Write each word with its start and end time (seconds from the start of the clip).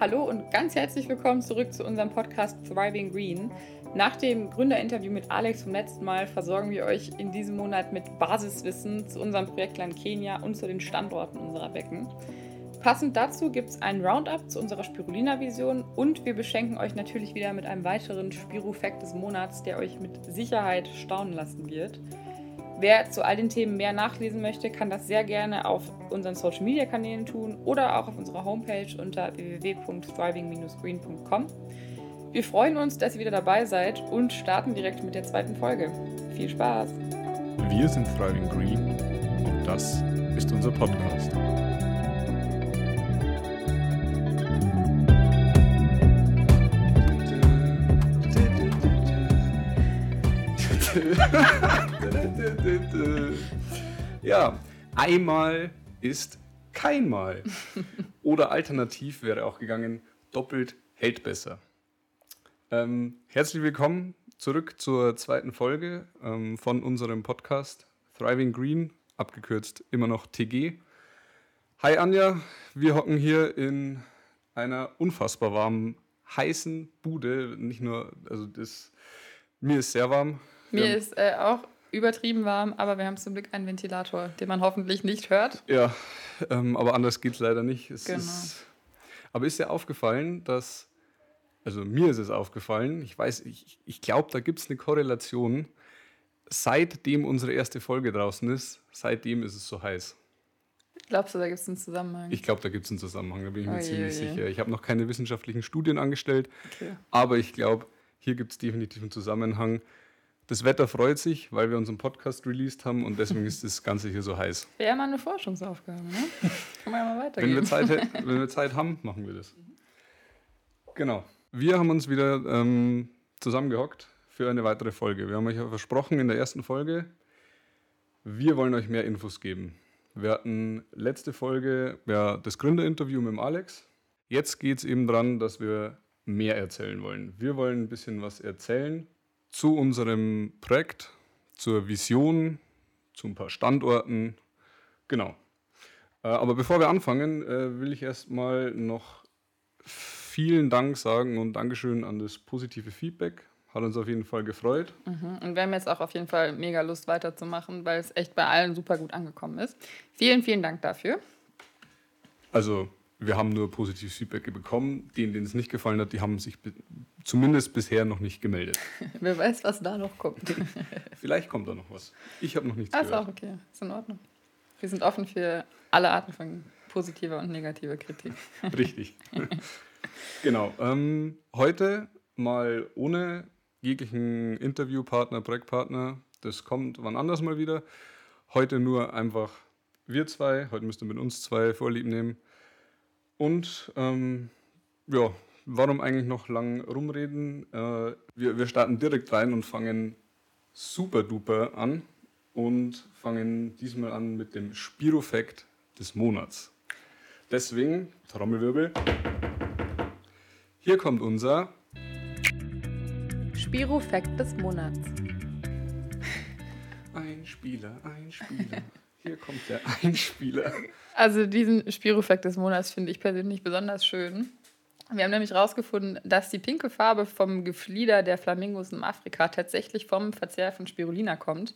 Hallo 0.00 0.22
und 0.22 0.50
ganz 0.50 0.76
herzlich 0.76 1.10
willkommen 1.10 1.42
zurück 1.42 1.74
zu 1.74 1.84
unserem 1.84 2.08
Podcast 2.08 2.56
Thriving 2.66 3.12
Green. 3.12 3.50
Nach 3.94 4.16
dem 4.16 4.48
Gründerinterview 4.48 5.12
mit 5.12 5.30
Alex 5.30 5.64
vom 5.64 5.72
letzten 5.72 6.06
Mal 6.06 6.26
versorgen 6.26 6.70
wir 6.70 6.86
euch 6.86 7.10
in 7.18 7.32
diesem 7.32 7.58
Monat 7.58 7.92
mit 7.92 8.18
Basiswissen 8.18 9.10
zu 9.10 9.20
unserem 9.20 9.44
Projektland 9.44 9.96
Kenia 9.96 10.40
und 10.40 10.56
zu 10.56 10.66
den 10.66 10.80
Standorten 10.80 11.36
unserer 11.36 11.68
Becken. 11.68 12.08
Passend 12.80 13.14
dazu 13.14 13.52
gibt 13.52 13.68
es 13.68 13.82
ein 13.82 14.02
Roundup 14.02 14.50
zu 14.50 14.58
unserer 14.58 14.84
Spirulina-Vision 14.84 15.84
und 15.96 16.24
wir 16.24 16.32
beschenken 16.32 16.78
euch 16.78 16.94
natürlich 16.94 17.34
wieder 17.34 17.52
mit 17.52 17.66
einem 17.66 17.84
weiteren 17.84 18.32
Spiru-Fact 18.32 19.02
des 19.02 19.12
Monats, 19.12 19.62
der 19.64 19.76
euch 19.76 20.00
mit 20.00 20.24
Sicherheit 20.24 20.88
staunen 20.88 21.34
lassen 21.34 21.68
wird. 21.68 22.00
Wer 22.80 23.10
zu 23.10 23.22
all 23.22 23.36
den 23.36 23.50
Themen 23.50 23.76
mehr 23.76 23.92
nachlesen 23.92 24.40
möchte, 24.40 24.70
kann 24.70 24.88
das 24.88 25.06
sehr 25.06 25.22
gerne 25.22 25.66
auf 25.66 25.82
unseren 26.08 26.34
Social 26.34 26.62
Media 26.62 26.86
Kanälen 26.86 27.26
tun 27.26 27.58
oder 27.66 27.98
auch 27.98 28.08
auf 28.08 28.16
unserer 28.16 28.42
Homepage 28.42 28.86
unter 28.98 29.36
www.thriving-green.com. 29.36 31.46
Wir 32.32 32.42
freuen 32.42 32.78
uns, 32.78 32.96
dass 32.96 33.14
ihr 33.14 33.20
wieder 33.20 33.32
dabei 33.32 33.66
seid 33.66 34.02
und 34.10 34.32
starten 34.32 34.74
direkt 34.74 35.04
mit 35.04 35.14
der 35.14 35.24
zweiten 35.24 35.56
Folge. 35.56 35.92
Viel 36.34 36.48
Spaß! 36.48 36.88
Wir 37.68 37.86
sind 37.86 38.06
Thriving 38.16 38.48
Green 38.48 38.96
und 39.44 39.62
das 39.66 40.02
ist 40.36 40.50
unser 40.50 40.70
Podcast. 40.70 41.32
ja, 54.22 54.58
einmal 54.94 55.70
ist 56.00 56.38
kein 56.72 57.08
Mal. 57.08 57.42
Oder 58.22 58.50
alternativ 58.50 59.22
wäre 59.22 59.44
auch 59.44 59.58
gegangen, 59.58 60.02
doppelt 60.30 60.76
hält 60.94 61.22
besser. 61.22 61.58
Ähm, 62.70 63.16
herzlich 63.26 63.62
willkommen 63.62 64.14
zurück 64.38 64.80
zur 64.80 65.16
zweiten 65.16 65.52
Folge 65.52 66.06
ähm, 66.22 66.58
von 66.58 66.82
unserem 66.82 67.22
Podcast 67.22 67.86
Thriving 68.16 68.52
Green, 68.52 68.92
abgekürzt 69.16 69.84
immer 69.90 70.06
noch 70.06 70.26
TG. 70.26 70.78
Hi 71.80 71.96
Anja, 71.96 72.40
wir 72.74 72.94
hocken 72.94 73.16
hier 73.16 73.56
in 73.58 74.02
einer 74.54 74.90
unfassbar 74.98 75.52
warmen, 75.52 75.96
heißen 76.36 76.88
Bude. 77.02 77.56
Nicht 77.58 77.80
nur, 77.80 78.12
also 78.28 78.46
das, 78.46 78.92
mir 79.60 79.80
ist 79.80 79.92
sehr 79.92 80.08
warm. 80.08 80.40
Mir 80.70 80.96
ist 80.96 81.18
äh, 81.18 81.34
auch 81.36 81.66
übertrieben 81.92 82.44
warm, 82.44 82.74
aber 82.76 82.98
wir 82.98 83.06
haben 83.06 83.16
zum 83.16 83.34
Glück 83.34 83.48
einen 83.52 83.66
Ventilator, 83.66 84.28
den 84.40 84.48
man 84.48 84.60
hoffentlich 84.60 85.04
nicht 85.04 85.30
hört. 85.30 85.62
Ja, 85.66 85.94
ähm, 86.50 86.76
aber 86.76 86.94
anders 86.94 87.20
geht 87.20 87.34
es 87.34 87.40
leider 87.40 87.62
nicht. 87.62 87.90
Es 87.90 88.04
genau. 88.04 88.18
Ist, 88.18 88.66
aber 89.32 89.46
ist 89.46 89.58
dir 89.58 89.70
aufgefallen, 89.70 90.44
dass, 90.44 90.88
also 91.64 91.84
mir 91.84 92.10
ist 92.10 92.18
es 92.18 92.30
aufgefallen, 92.30 93.02
ich 93.02 93.18
weiß, 93.18 93.40
ich, 93.40 93.78
ich 93.84 94.00
glaube, 94.00 94.28
da 94.32 94.40
gibt 94.40 94.58
es 94.58 94.68
eine 94.68 94.76
Korrelation. 94.76 95.66
Seitdem 96.52 97.24
unsere 97.24 97.52
erste 97.52 97.80
Folge 97.80 98.10
draußen 98.10 98.50
ist, 98.50 98.80
seitdem 98.92 99.44
ist 99.44 99.54
es 99.54 99.68
so 99.68 99.82
heiß. 99.82 100.16
Glaubst 101.08 101.34
du, 101.34 101.38
da 101.38 101.48
gibt 101.48 101.60
es 101.60 101.68
einen 101.68 101.76
Zusammenhang? 101.76 102.30
Ich 102.30 102.42
glaube, 102.42 102.60
da 102.60 102.68
gibt 102.68 102.84
es 102.84 102.90
einen 102.90 102.98
Zusammenhang, 102.98 103.44
da 103.44 103.50
bin 103.50 103.62
ich 103.62 103.68
mir 103.68 103.76
oh, 103.76 103.80
ziemlich 103.80 104.18
je, 104.18 104.24
je. 104.24 104.30
sicher. 104.30 104.48
Ich 104.48 104.58
habe 104.58 104.70
noch 104.70 104.82
keine 104.82 105.08
wissenschaftlichen 105.08 105.62
Studien 105.62 105.98
angestellt, 105.98 106.48
okay. 106.74 106.96
aber 107.10 107.38
ich 107.38 107.52
glaube, 107.52 107.86
hier 108.18 108.34
gibt 108.34 108.52
es 108.52 108.58
definitiv 108.58 109.02
einen 109.02 109.10
Zusammenhang. 109.10 109.80
Das 110.50 110.64
Wetter 110.64 110.88
freut 110.88 111.16
sich, 111.16 111.52
weil 111.52 111.70
wir 111.70 111.78
unseren 111.78 111.96
Podcast 111.96 112.44
released 112.44 112.84
haben 112.84 113.04
und 113.04 113.20
deswegen 113.20 113.46
ist 113.46 113.62
das 113.62 113.84
Ganze 113.84 114.08
hier 114.08 114.20
so 114.20 114.36
heiß. 114.36 114.66
Wäre 114.78 114.96
mal 114.96 115.06
eine 115.06 115.16
Forschungsaufgabe, 115.16 116.02
ne? 116.02 116.50
Kann 116.82 116.90
man 116.92 117.06
ja 117.06 117.14
mal 117.14 117.26
weitergehen. 117.26 117.54
Wenn 117.54 117.62
wir 117.62 117.64
Zeit, 117.64 117.88
wenn 117.88 118.40
wir 118.40 118.48
Zeit 118.48 118.74
haben, 118.74 118.98
machen 119.02 119.28
wir 119.28 119.34
das. 119.34 119.54
Genau. 120.96 121.22
Wir 121.52 121.78
haben 121.78 121.88
uns 121.88 122.08
wieder 122.08 122.44
ähm, 122.46 123.10
zusammengehockt 123.38 124.08
für 124.28 124.50
eine 124.50 124.64
weitere 124.64 124.90
Folge. 124.90 125.28
Wir 125.28 125.36
haben 125.36 125.46
euch 125.46 125.54
versprochen 125.54 126.18
in 126.18 126.26
der 126.26 126.36
ersten 126.36 126.64
Folge, 126.64 127.04
wir 128.24 128.56
wollen 128.56 128.74
euch 128.74 128.88
mehr 128.88 129.04
Infos 129.04 129.38
geben. 129.40 129.76
Wir 130.16 130.32
hatten 130.32 130.84
letzte 130.90 131.32
Folge 131.32 132.00
ja, 132.06 132.38
das 132.38 132.58
Gründerinterview 132.58 133.20
mit 133.20 133.30
dem 133.34 133.38
Alex. 133.38 133.86
Jetzt 134.26 134.58
geht 134.58 134.78
es 134.78 134.84
eben 134.84 135.06
daran, 135.06 135.38
dass 135.38 135.60
wir 135.60 135.98
mehr 136.24 136.56
erzählen 136.56 137.00
wollen. 137.02 137.34
Wir 137.38 137.54
wollen 137.54 137.84
ein 137.84 137.88
bisschen 137.88 138.20
was 138.20 138.40
erzählen 138.40 139.06
zu 139.50 139.76
unserem 139.76 140.52
Projekt, 140.60 141.10
zur 141.54 141.88
Vision, 141.88 142.58
zu 143.14 143.28
ein 143.28 143.34
paar 143.34 143.50
Standorten. 143.50 144.36
Genau. 145.08 145.34
Äh, 146.22 146.28
aber 146.28 146.54
bevor 146.54 146.80
wir 146.80 146.88
anfangen, 146.88 147.42
äh, 147.42 147.80
will 147.80 147.92
ich 147.92 148.02
erstmal 148.02 148.70
noch 148.72 149.24
vielen 149.84 150.70
Dank 150.70 150.96
sagen 150.96 151.38
und 151.38 151.54
Dankeschön 151.54 152.04
an 152.04 152.18
das 152.18 152.38
positive 152.38 152.90
Feedback. 152.90 153.42
Hat 153.74 153.82
uns 153.82 153.96
auf 153.96 154.08
jeden 154.08 154.24
Fall 154.24 154.42
gefreut. 154.42 154.92
Mhm. 155.04 155.38
Und 155.42 155.54
wir 155.54 155.62
haben 155.62 155.72
jetzt 155.72 155.88
auch 155.88 156.00
auf 156.00 156.12
jeden 156.12 156.26
Fall 156.26 156.52
mega 156.52 156.80
Lust 156.80 157.06
weiterzumachen, 157.06 157.84
weil 157.84 158.00
es 158.00 158.14
echt 158.16 158.34
bei 158.34 158.44
allen 158.44 158.74
super 158.74 158.98
gut 158.98 159.14
angekommen 159.14 159.58
ist. 159.58 159.76
Vielen, 160.14 160.42
vielen 160.42 160.62
Dank 160.62 160.82
dafür. 160.82 161.20
Also 162.50 162.88
wir 163.20 163.36
haben 163.36 163.50
nur 163.50 163.70
positives 163.70 164.14
Feedback 164.14 164.52
bekommen. 164.52 165.10
Denen, 165.16 165.32
denen 165.32 165.46
es 165.46 165.54
nicht 165.54 165.70
gefallen 165.70 166.00
hat, 166.00 166.12
die 166.12 166.20
haben 166.20 166.38
sich 166.38 166.56
zumindest 167.24 167.74
bisher 167.74 168.04
noch 168.04 168.18
nicht 168.18 168.40
gemeldet. 168.40 168.78
Wer 169.20 169.36
weiß, 169.36 169.62
was 169.64 169.80
da 169.80 169.98
noch 169.98 170.16
kommt. 170.18 170.40
Vielleicht 171.16 171.48
kommt 171.48 171.68
da 171.68 171.74
noch 171.74 171.90
was. 171.90 172.12
Ich 172.40 172.56
habe 172.56 172.66
noch 172.66 172.76
nichts 172.76 172.94
ah, 172.94 173.02
gehört. 173.02 173.14
Ist 173.14 173.26
auch 173.26 173.28
okay, 173.28 173.58
ist 173.72 173.82
in 173.82 173.90
Ordnung. 173.90 174.18
Wir 174.80 174.88
sind 174.88 175.02
offen 175.02 175.26
für 175.26 175.64
alle 175.90 176.10
Arten 176.10 176.32
von 176.32 176.64
positiver 176.88 177.38
und 177.38 177.50
negativer 177.50 177.96
Kritik. 177.98 178.32
Richtig. 178.76 179.16
genau. 180.42 180.72
Ähm, 180.78 181.36
heute 181.54 182.08
mal 182.36 182.88
ohne 182.94 183.48
jeglichen 183.82 184.56
Interviewpartner, 184.56 185.42
Projektpartner. 185.42 186.18
Das 186.40 186.64
kommt 186.64 186.96
wann 187.02 187.16
anders 187.16 187.42
mal 187.42 187.58
wieder. 187.58 187.82
Heute 188.54 188.80
nur 188.80 189.12
einfach 189.12 189.52
wir 190.06 190.26
zwei. 190.26 190.68
Heute 190.70 190.86
müsst 190.86 191.02
ihr 191.02 191.06
mit 191.06 191.18
uns 191.18 191.42
zwei 191.42 191.74
Vorlieb 191.74 192.06
nehmen. 192.06 192.38
Und 193.40 193.90
ähm, 193.96 194.50
ja, 195.06 195.32
warum 195.64 196.02
eigentlich 196.02 196.26
noch 196.26 196.50
lang 196.50 196.82
rumreden? 196.82 197.62
Äh, 197.72 198.12
wir, 198.34 198.58
wir 198.58 198.66
starten 198.66 198.98
direkt 198.98 199.32
rein 199.32 199.54
und 199.54 199.64
fangen 199.64 200.14
super 200.74 201.22
duper 201.22 201.72
an 201.74 202.02
und 202.52 203.08
fangen 203.14 203.78
diesmal 203.78 204.12
an 204.12 204.36
mit 204.36 204.54
dem 204.54 204.74
Spirofakt 204.74 205.64
des 205.98 206.14
Monats. 206.14 206.70
Deswegen, 207.50 208.12
Trommelwirbel, 208.28 208.92
hier 210.78 210.98
kommt 210.98 211.22
unser 211.22 211.72
Spirofakt 213.54 214.38
des 214.38 214.54
Monats. 214.56 214.98
Ein 217.14 217.46
Spieler, 217.46 218.02
ein 218.04 218.30
Spieler. 218.30 218.82
Hier 219.22 219.36
kommt 219.36 219.60
der 219.68 219.80
Einspieler. 220.02 220.72
Also 221.14 221.46
diesen 221.46 221.90
Spirofakt 221.90 222.44
des 222.44 222.56
Monats 222.56 222.92
finde 222.92 223.10
ich 223.10 223.20
persönlich 223.20 223.62
besonders 223.62 224.04
schön. 224.04 224.50
Wir 225.12 225.24
haben 225.24 225.32
nämlich 225.32 225.50
herausgefunden, 225.50 226.20
dass 226.24 226.50
die 226.50 226.60
pinke 226.60 226.88
Farbe 226.88 227.26
vom 227.26 227.64
Geflieder 227.64 228.22
der 228.22 228.38
Flamingos 228.38 228.92
in 228.92 229.02
Afrika 229.02 229.48
tatsächlich 229.48 230.06
vom 230.06 230.32
Verzehr 230.32 230.72
von 230.72 230.86
Spirulina 230.86 231.36
kommt. 231.36 231.74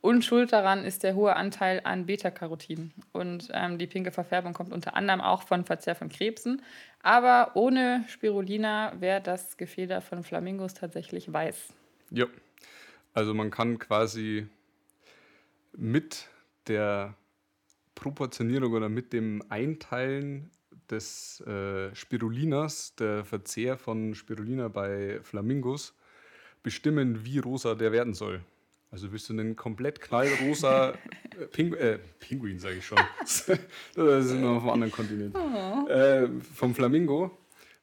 Und 0.00 0.24
schuld 0.24 0.50
daran 0.52 0.86
ist 0.86 1.02
der 1.02 1.14
hohe 1.14 1.36
Anteil 1.36 1.82
an 1.84 2.06
Beta-Carotin. 2.06 2.92
Und 3.12 3.50
ähm, 3.52 3.76
die 3.76 3.86
pinke 3.86 4.10
Verfärbung 4.10 4.54
kommt 4.54 4.72
unter 4.72 4.96
anderem 4.96 5.20
auch 5.20 5.42
von 5.42 5.66
Verzehr 5.66 5.94
von 5.94 6.08
Krebsen. 6.08 6.62
Aber 7.02 7.50
ohne 7.54 8.04
Spirulina 8.08 8.94
wäre 8.98 9.20
das 9.20 9.58
Gefeder 9.58 10.00
von 10.00 10.24
Flamingos 10.24 10.72
tatsächlich 10.72 11.30
weiß. 11.30 11.74
Ja, 12.10 12.26
also 13.12 13.34
man 13.34 13.50
kann 13.50 13.78
quasi 13.78 14.46
mit 15.72 16.29
der 16.66 17.14
Proportionierung 17.94 18.72
oder 18.72 18.88
mit 18.88 19.12
dem 19.12 19.42
Einteilen 19.48 20.50
des 20.90 21.40
äh, 21.42 21.94
Spirulinas, 21.94 22.94
der 22.96 23.24
Verzehr 23.24 23.76
von 23.76 24.14
Spirulina 24.14 24.68
bei 24.68 25.20
Flamingos, 25.22 25.94
bestimmen, 26.62 27.24
wie 27.24 27.38
rosa 27.38 27.74
der 27.74 27.92
werden 27.92 28.14
soll. 28.14 28.40
Also 28.90 29.12
willst 29.12 29.28
du 29.28 29.34
einen 29.34 29.54
komplett 29.54 30.00
knallrosa 30.00 30.90
äh, 30.90 31.46
Pingu 31.52 31.76
äh, 31.76 31.98
Pinguin, 32.18 32.58
sage 32.58 32.76
ich 32.76 32.86
schon. 32.86 32.98
das 33.20 33.48
ist 33.48 34.32
noch 34.32 34.56
auf 34.56 34.62
einem 34.62 34.70
anderen 34.70 34.92
Kontinent. 34.92 35.36
Oh. 35.36 35.88
Äh, 35.88 36.28
vom 36.54 36.74
Flamingo, 36.74 37.30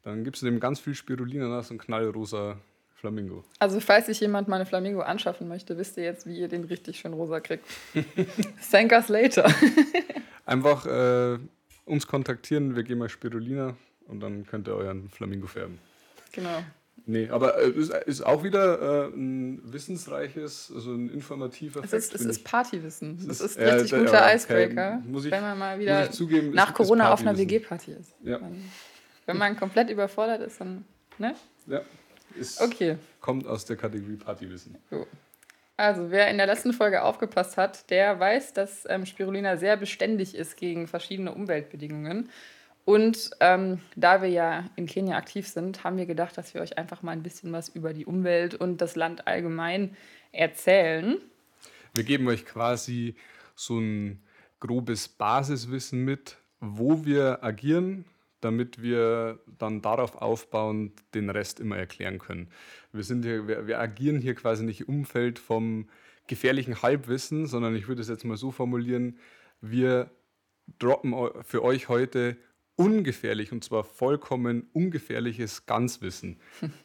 dann 0.03 0.23
gibst 0.25 0.41
du 0.41 0.45
dem 0.45 0.59
ganz 0.59 0.80
viel 0.80 0.95
Spirulina 0.95 1.47
nach 1.47 1.63
so 1.63 1.73
ein 1.73 1.77
knallrosa 1.77 2.59
Flamingo. 2.97 3.44
Also 3.59 3.79
falls 3.79 4.07
sich 4.07 4.19
jemand 4.19 4.47
mal 4.47 4.55
eine 4.55 4.65
Flamingo 4.65 5.01
anschaffen 5.01 5.47
möchte, 5.47 5.77
wisst 5.77 5.97
ihr 5.97 6.03
jetzt, 6.03 6.25
wie 6.25 6.39
ihr 6.39 6.47
den 6.47 6.63
richtig 6.63 6.99
schön 6.99 7.13
rosa 7.13 7.39
kriegt. 7.39 7.63
Thank 8.71 8.91
us 8.91 9.07
later. 9.07 9.45
Einfach 10.45 10.85
äh, 10.85 11.38
uns 11.85 12.07
kontaktieren, 12.07 12.75
wir 12.75 12.83
geben 12.83 13.01
euch 13.03 13.11
Spirulina 13.11 13.77
und 14.07 14.19
dann 14.19 14.45
könnt 14.45 14.67
ihr 14.67 14.75
euren 14.75 15.09
Flamingo 15.09 15.45
färben. 15.45 15.79
Genau. 16.31 16.63
Nee, 17.05 17.29
aber 17.29 17.57
es 17.59 17.89
äh, 17.89 18.01
ist 18.05 18.25
auch 18.25 18.44
wieder 18.44 19.05
äh, 19.05 19.15
ein 19.15 19.61
wissensreiches, 19.63 20.71
also 20.73 20.91
ein 20.91 21.09
informativer 21.09 21.83
Es 21.83 21.94
ist, 21.94 22.15
es 22.15 22.25
ist 22.25 22.44
Partywissen. 22.44 23.17
Es 23.29 23.39
ist, 23.39 23.57
ist 23.57 23.59
richtig 23.59 23.91
guter 23.91 24.23
okay. 24.23 24.35
Icebreaker, 24.35 25.03
ich, 25.15 25.31
wenn 25.31 25.41
man 25.41 25.57
mal 25.57 25.79
wieder 25.79 26.11
zugeben, 26.11 26.51
nach 26.51 26.73
Corona 26.73 27.13
auf 27.13 27.21
einer 27.21 27.38
WG-Party 27.38 27.91
ist. 27.91 28.13
Ja. 28.23 28.39
Wenn 29.25 29.38
man 29.38 29.55
komplett 29.55 29.89
überfordert 29.89 30.41
ist, 30.41 30.59
dann. 30.59 30.83
Ne? 31.17 31.35
Ja. 31.67 31.81
Ist, 32.35 32.62
Okay. 32.62 32.97
Kommt 33.21 33.47
aus 33.47 33.65
der 33.65 33.75
Kategorie 33.75 34.15
Partywissen. 34.15 34.77
So. 34.89 35.07
Also, 35.75 36.09
wer 36.09 36.29
in 36.29 36.38
der 36.38 36.47
letzten 36.47 36.74
Folge 36.74 37.03
aufgepasst 37.03 37.56
hat, 37.56 37.89
der 37.91 38.19
weiß, 38.19 38.53
dass 38.53 38.85
ähm, 38.89 39.06
Spirulina 39.06 39.57
sehr 39.57 39.77
beständig 39.77 40.33
ist 40.33 40.57
gegen 40.57 40.88
verschiedene 40.88 41.31
Umweltbedingungen. 41.31 42.29
Und 42.83 43.31
ähm, 43.41 43.79
da 43.95 44.21
wir 44.21 44.29
ja 44.29 44.65
in 44.75 44.88
Kenia 44.88 45.18
aktiv 45.18 45.47
sind, 45.47 45.83
haben 45.83 45.97
wir 45.97 46.06
gedacht, 46.06 46.38
dass 46.38 46.53
wir 46.53 46.62
euch 46.62 46.77
einfach 46.77 47.03
mal 47.03 47.12
ein 47.12 47.21
bisschen 47.21 47.51
was 47.51 47.69
über 47.69 47.94
die 47.94 48.06
Umwelt 48.06 48.56
und 48.56 48.81
das 48.81 48.95
Land 48.95 49.27
allgemein 49.27 49.95
erzählen. 50.31 51.18
Wir 51.94 52.06
geben 52.06 52.27
euch 52.27 52.45
quasi 52.45 53.15
so 53.56 53.77
ein 53.77 54.23
grobes 54.59 55.07
Basiswissen 55.09 56.06
mit, 56.06 56.38
wo 56.59 57.06
wir 57.06 57.44
agieren, 57.44 58.06
damit 58.47 58.81
wir 58.81 59.39
dann 59.59 59.81
darauf 59.81 60.15
aufbauend 60.15 60.94
den 61.13 61.29
Rest 61.29 61.59
immer 61.59 61.77
erklären 61.77 62.17
können. 62.17 62.47
Wir, 62.94 63.03
sind 63.03 63.25
hier, 63.25 63.45
wir, 63.45 63.67
wir 63.67 63.79
agieren 63.79 64.21
hier 64.21 64.35
quasi 64.35 64.63
nicht 64.63 64.81
im 64.81 64.88
Umfeld 64.99 65.38
vom 65.38 65.89
gefährlichen 66.27 66.81
Halbwissen, 66.81 67.45
sondern 67.45 67.75
ich 67.75 67.89
würde 67.89 68.01
es 68.01 68.07
jetzt 68.07 68.23
mal 68.23 68.38
so 68.38 68.51
formulieren, 68.51 69.17
wir 69.59 70.09
droppen 70.79 71.13
für 71.44 71.61
euch 71.61 71.89
heute 71.89 72.38
ungefährlich 72.77 73.51
und 73.51 73.63
zwar 73.63 73.83
vollkommen 73.83 74.69
ungefährliches 74.71 75.65
Ganzwissen. 75.65 76.38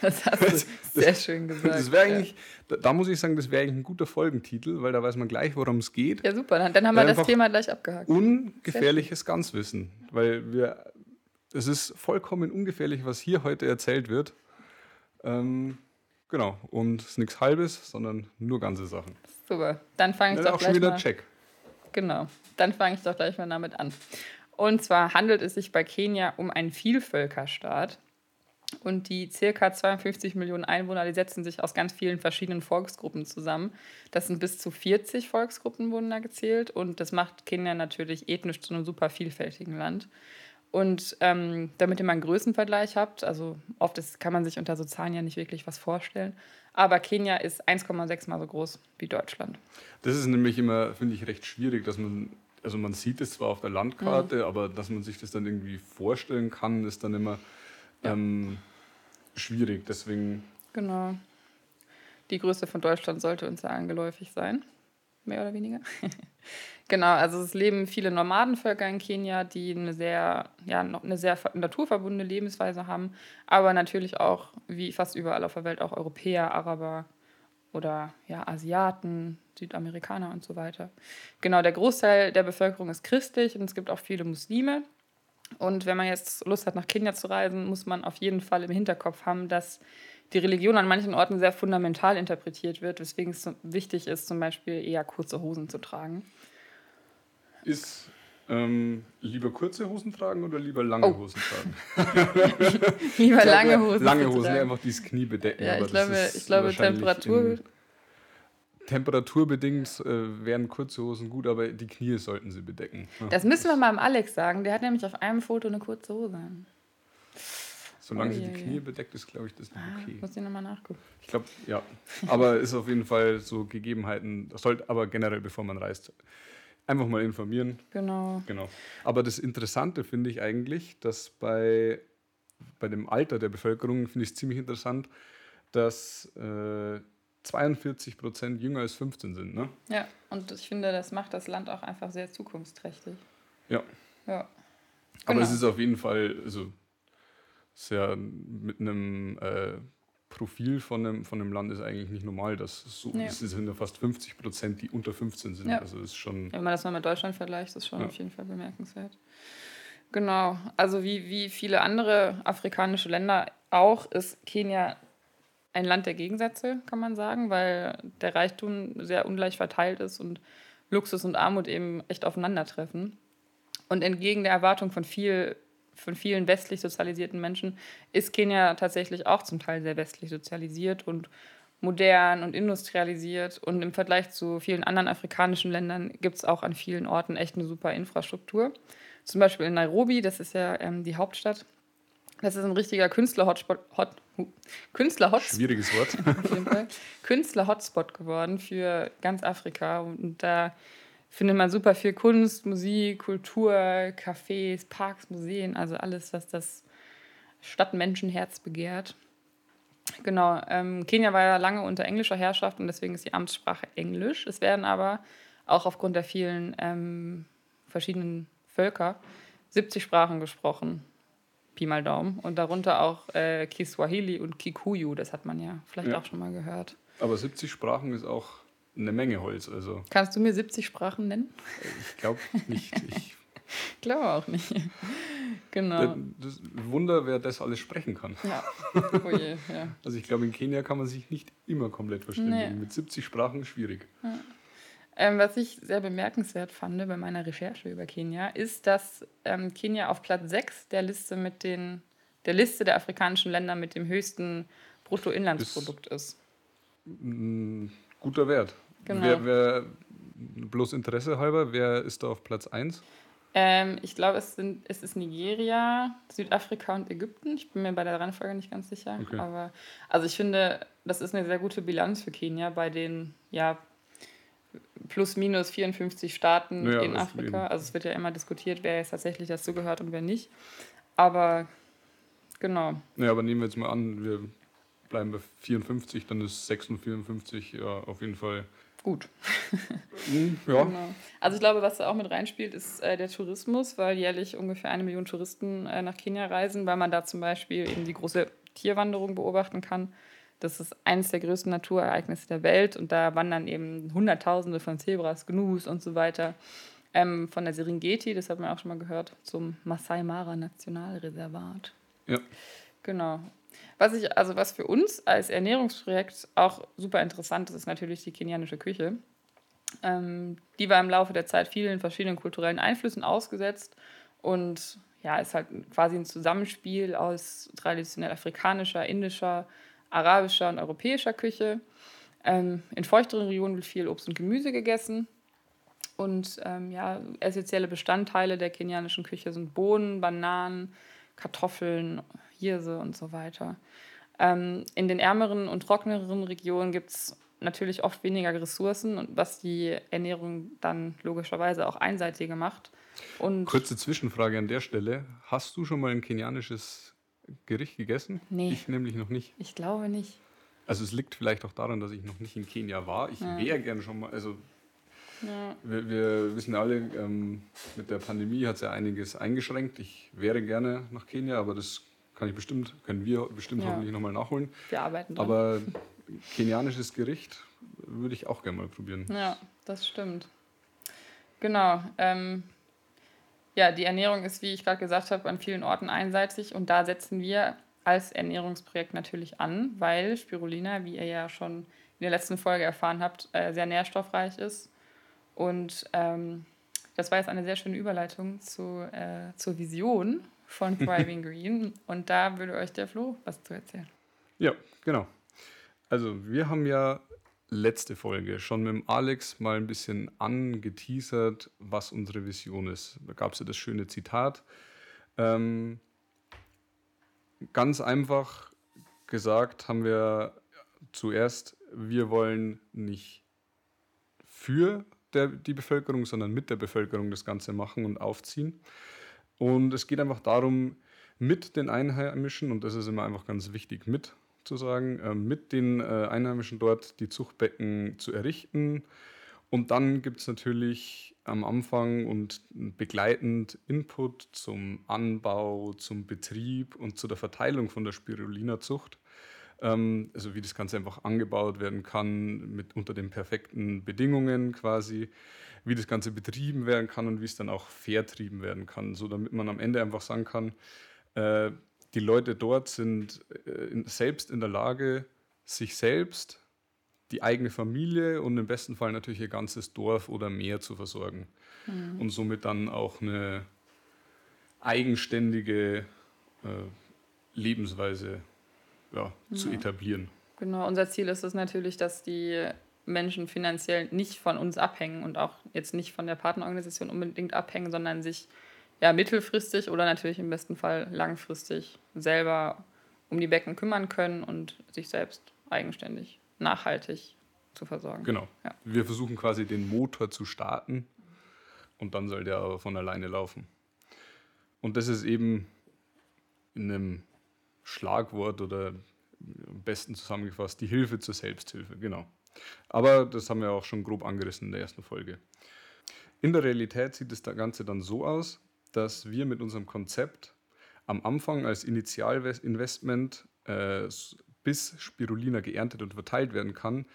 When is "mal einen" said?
42.06-42.22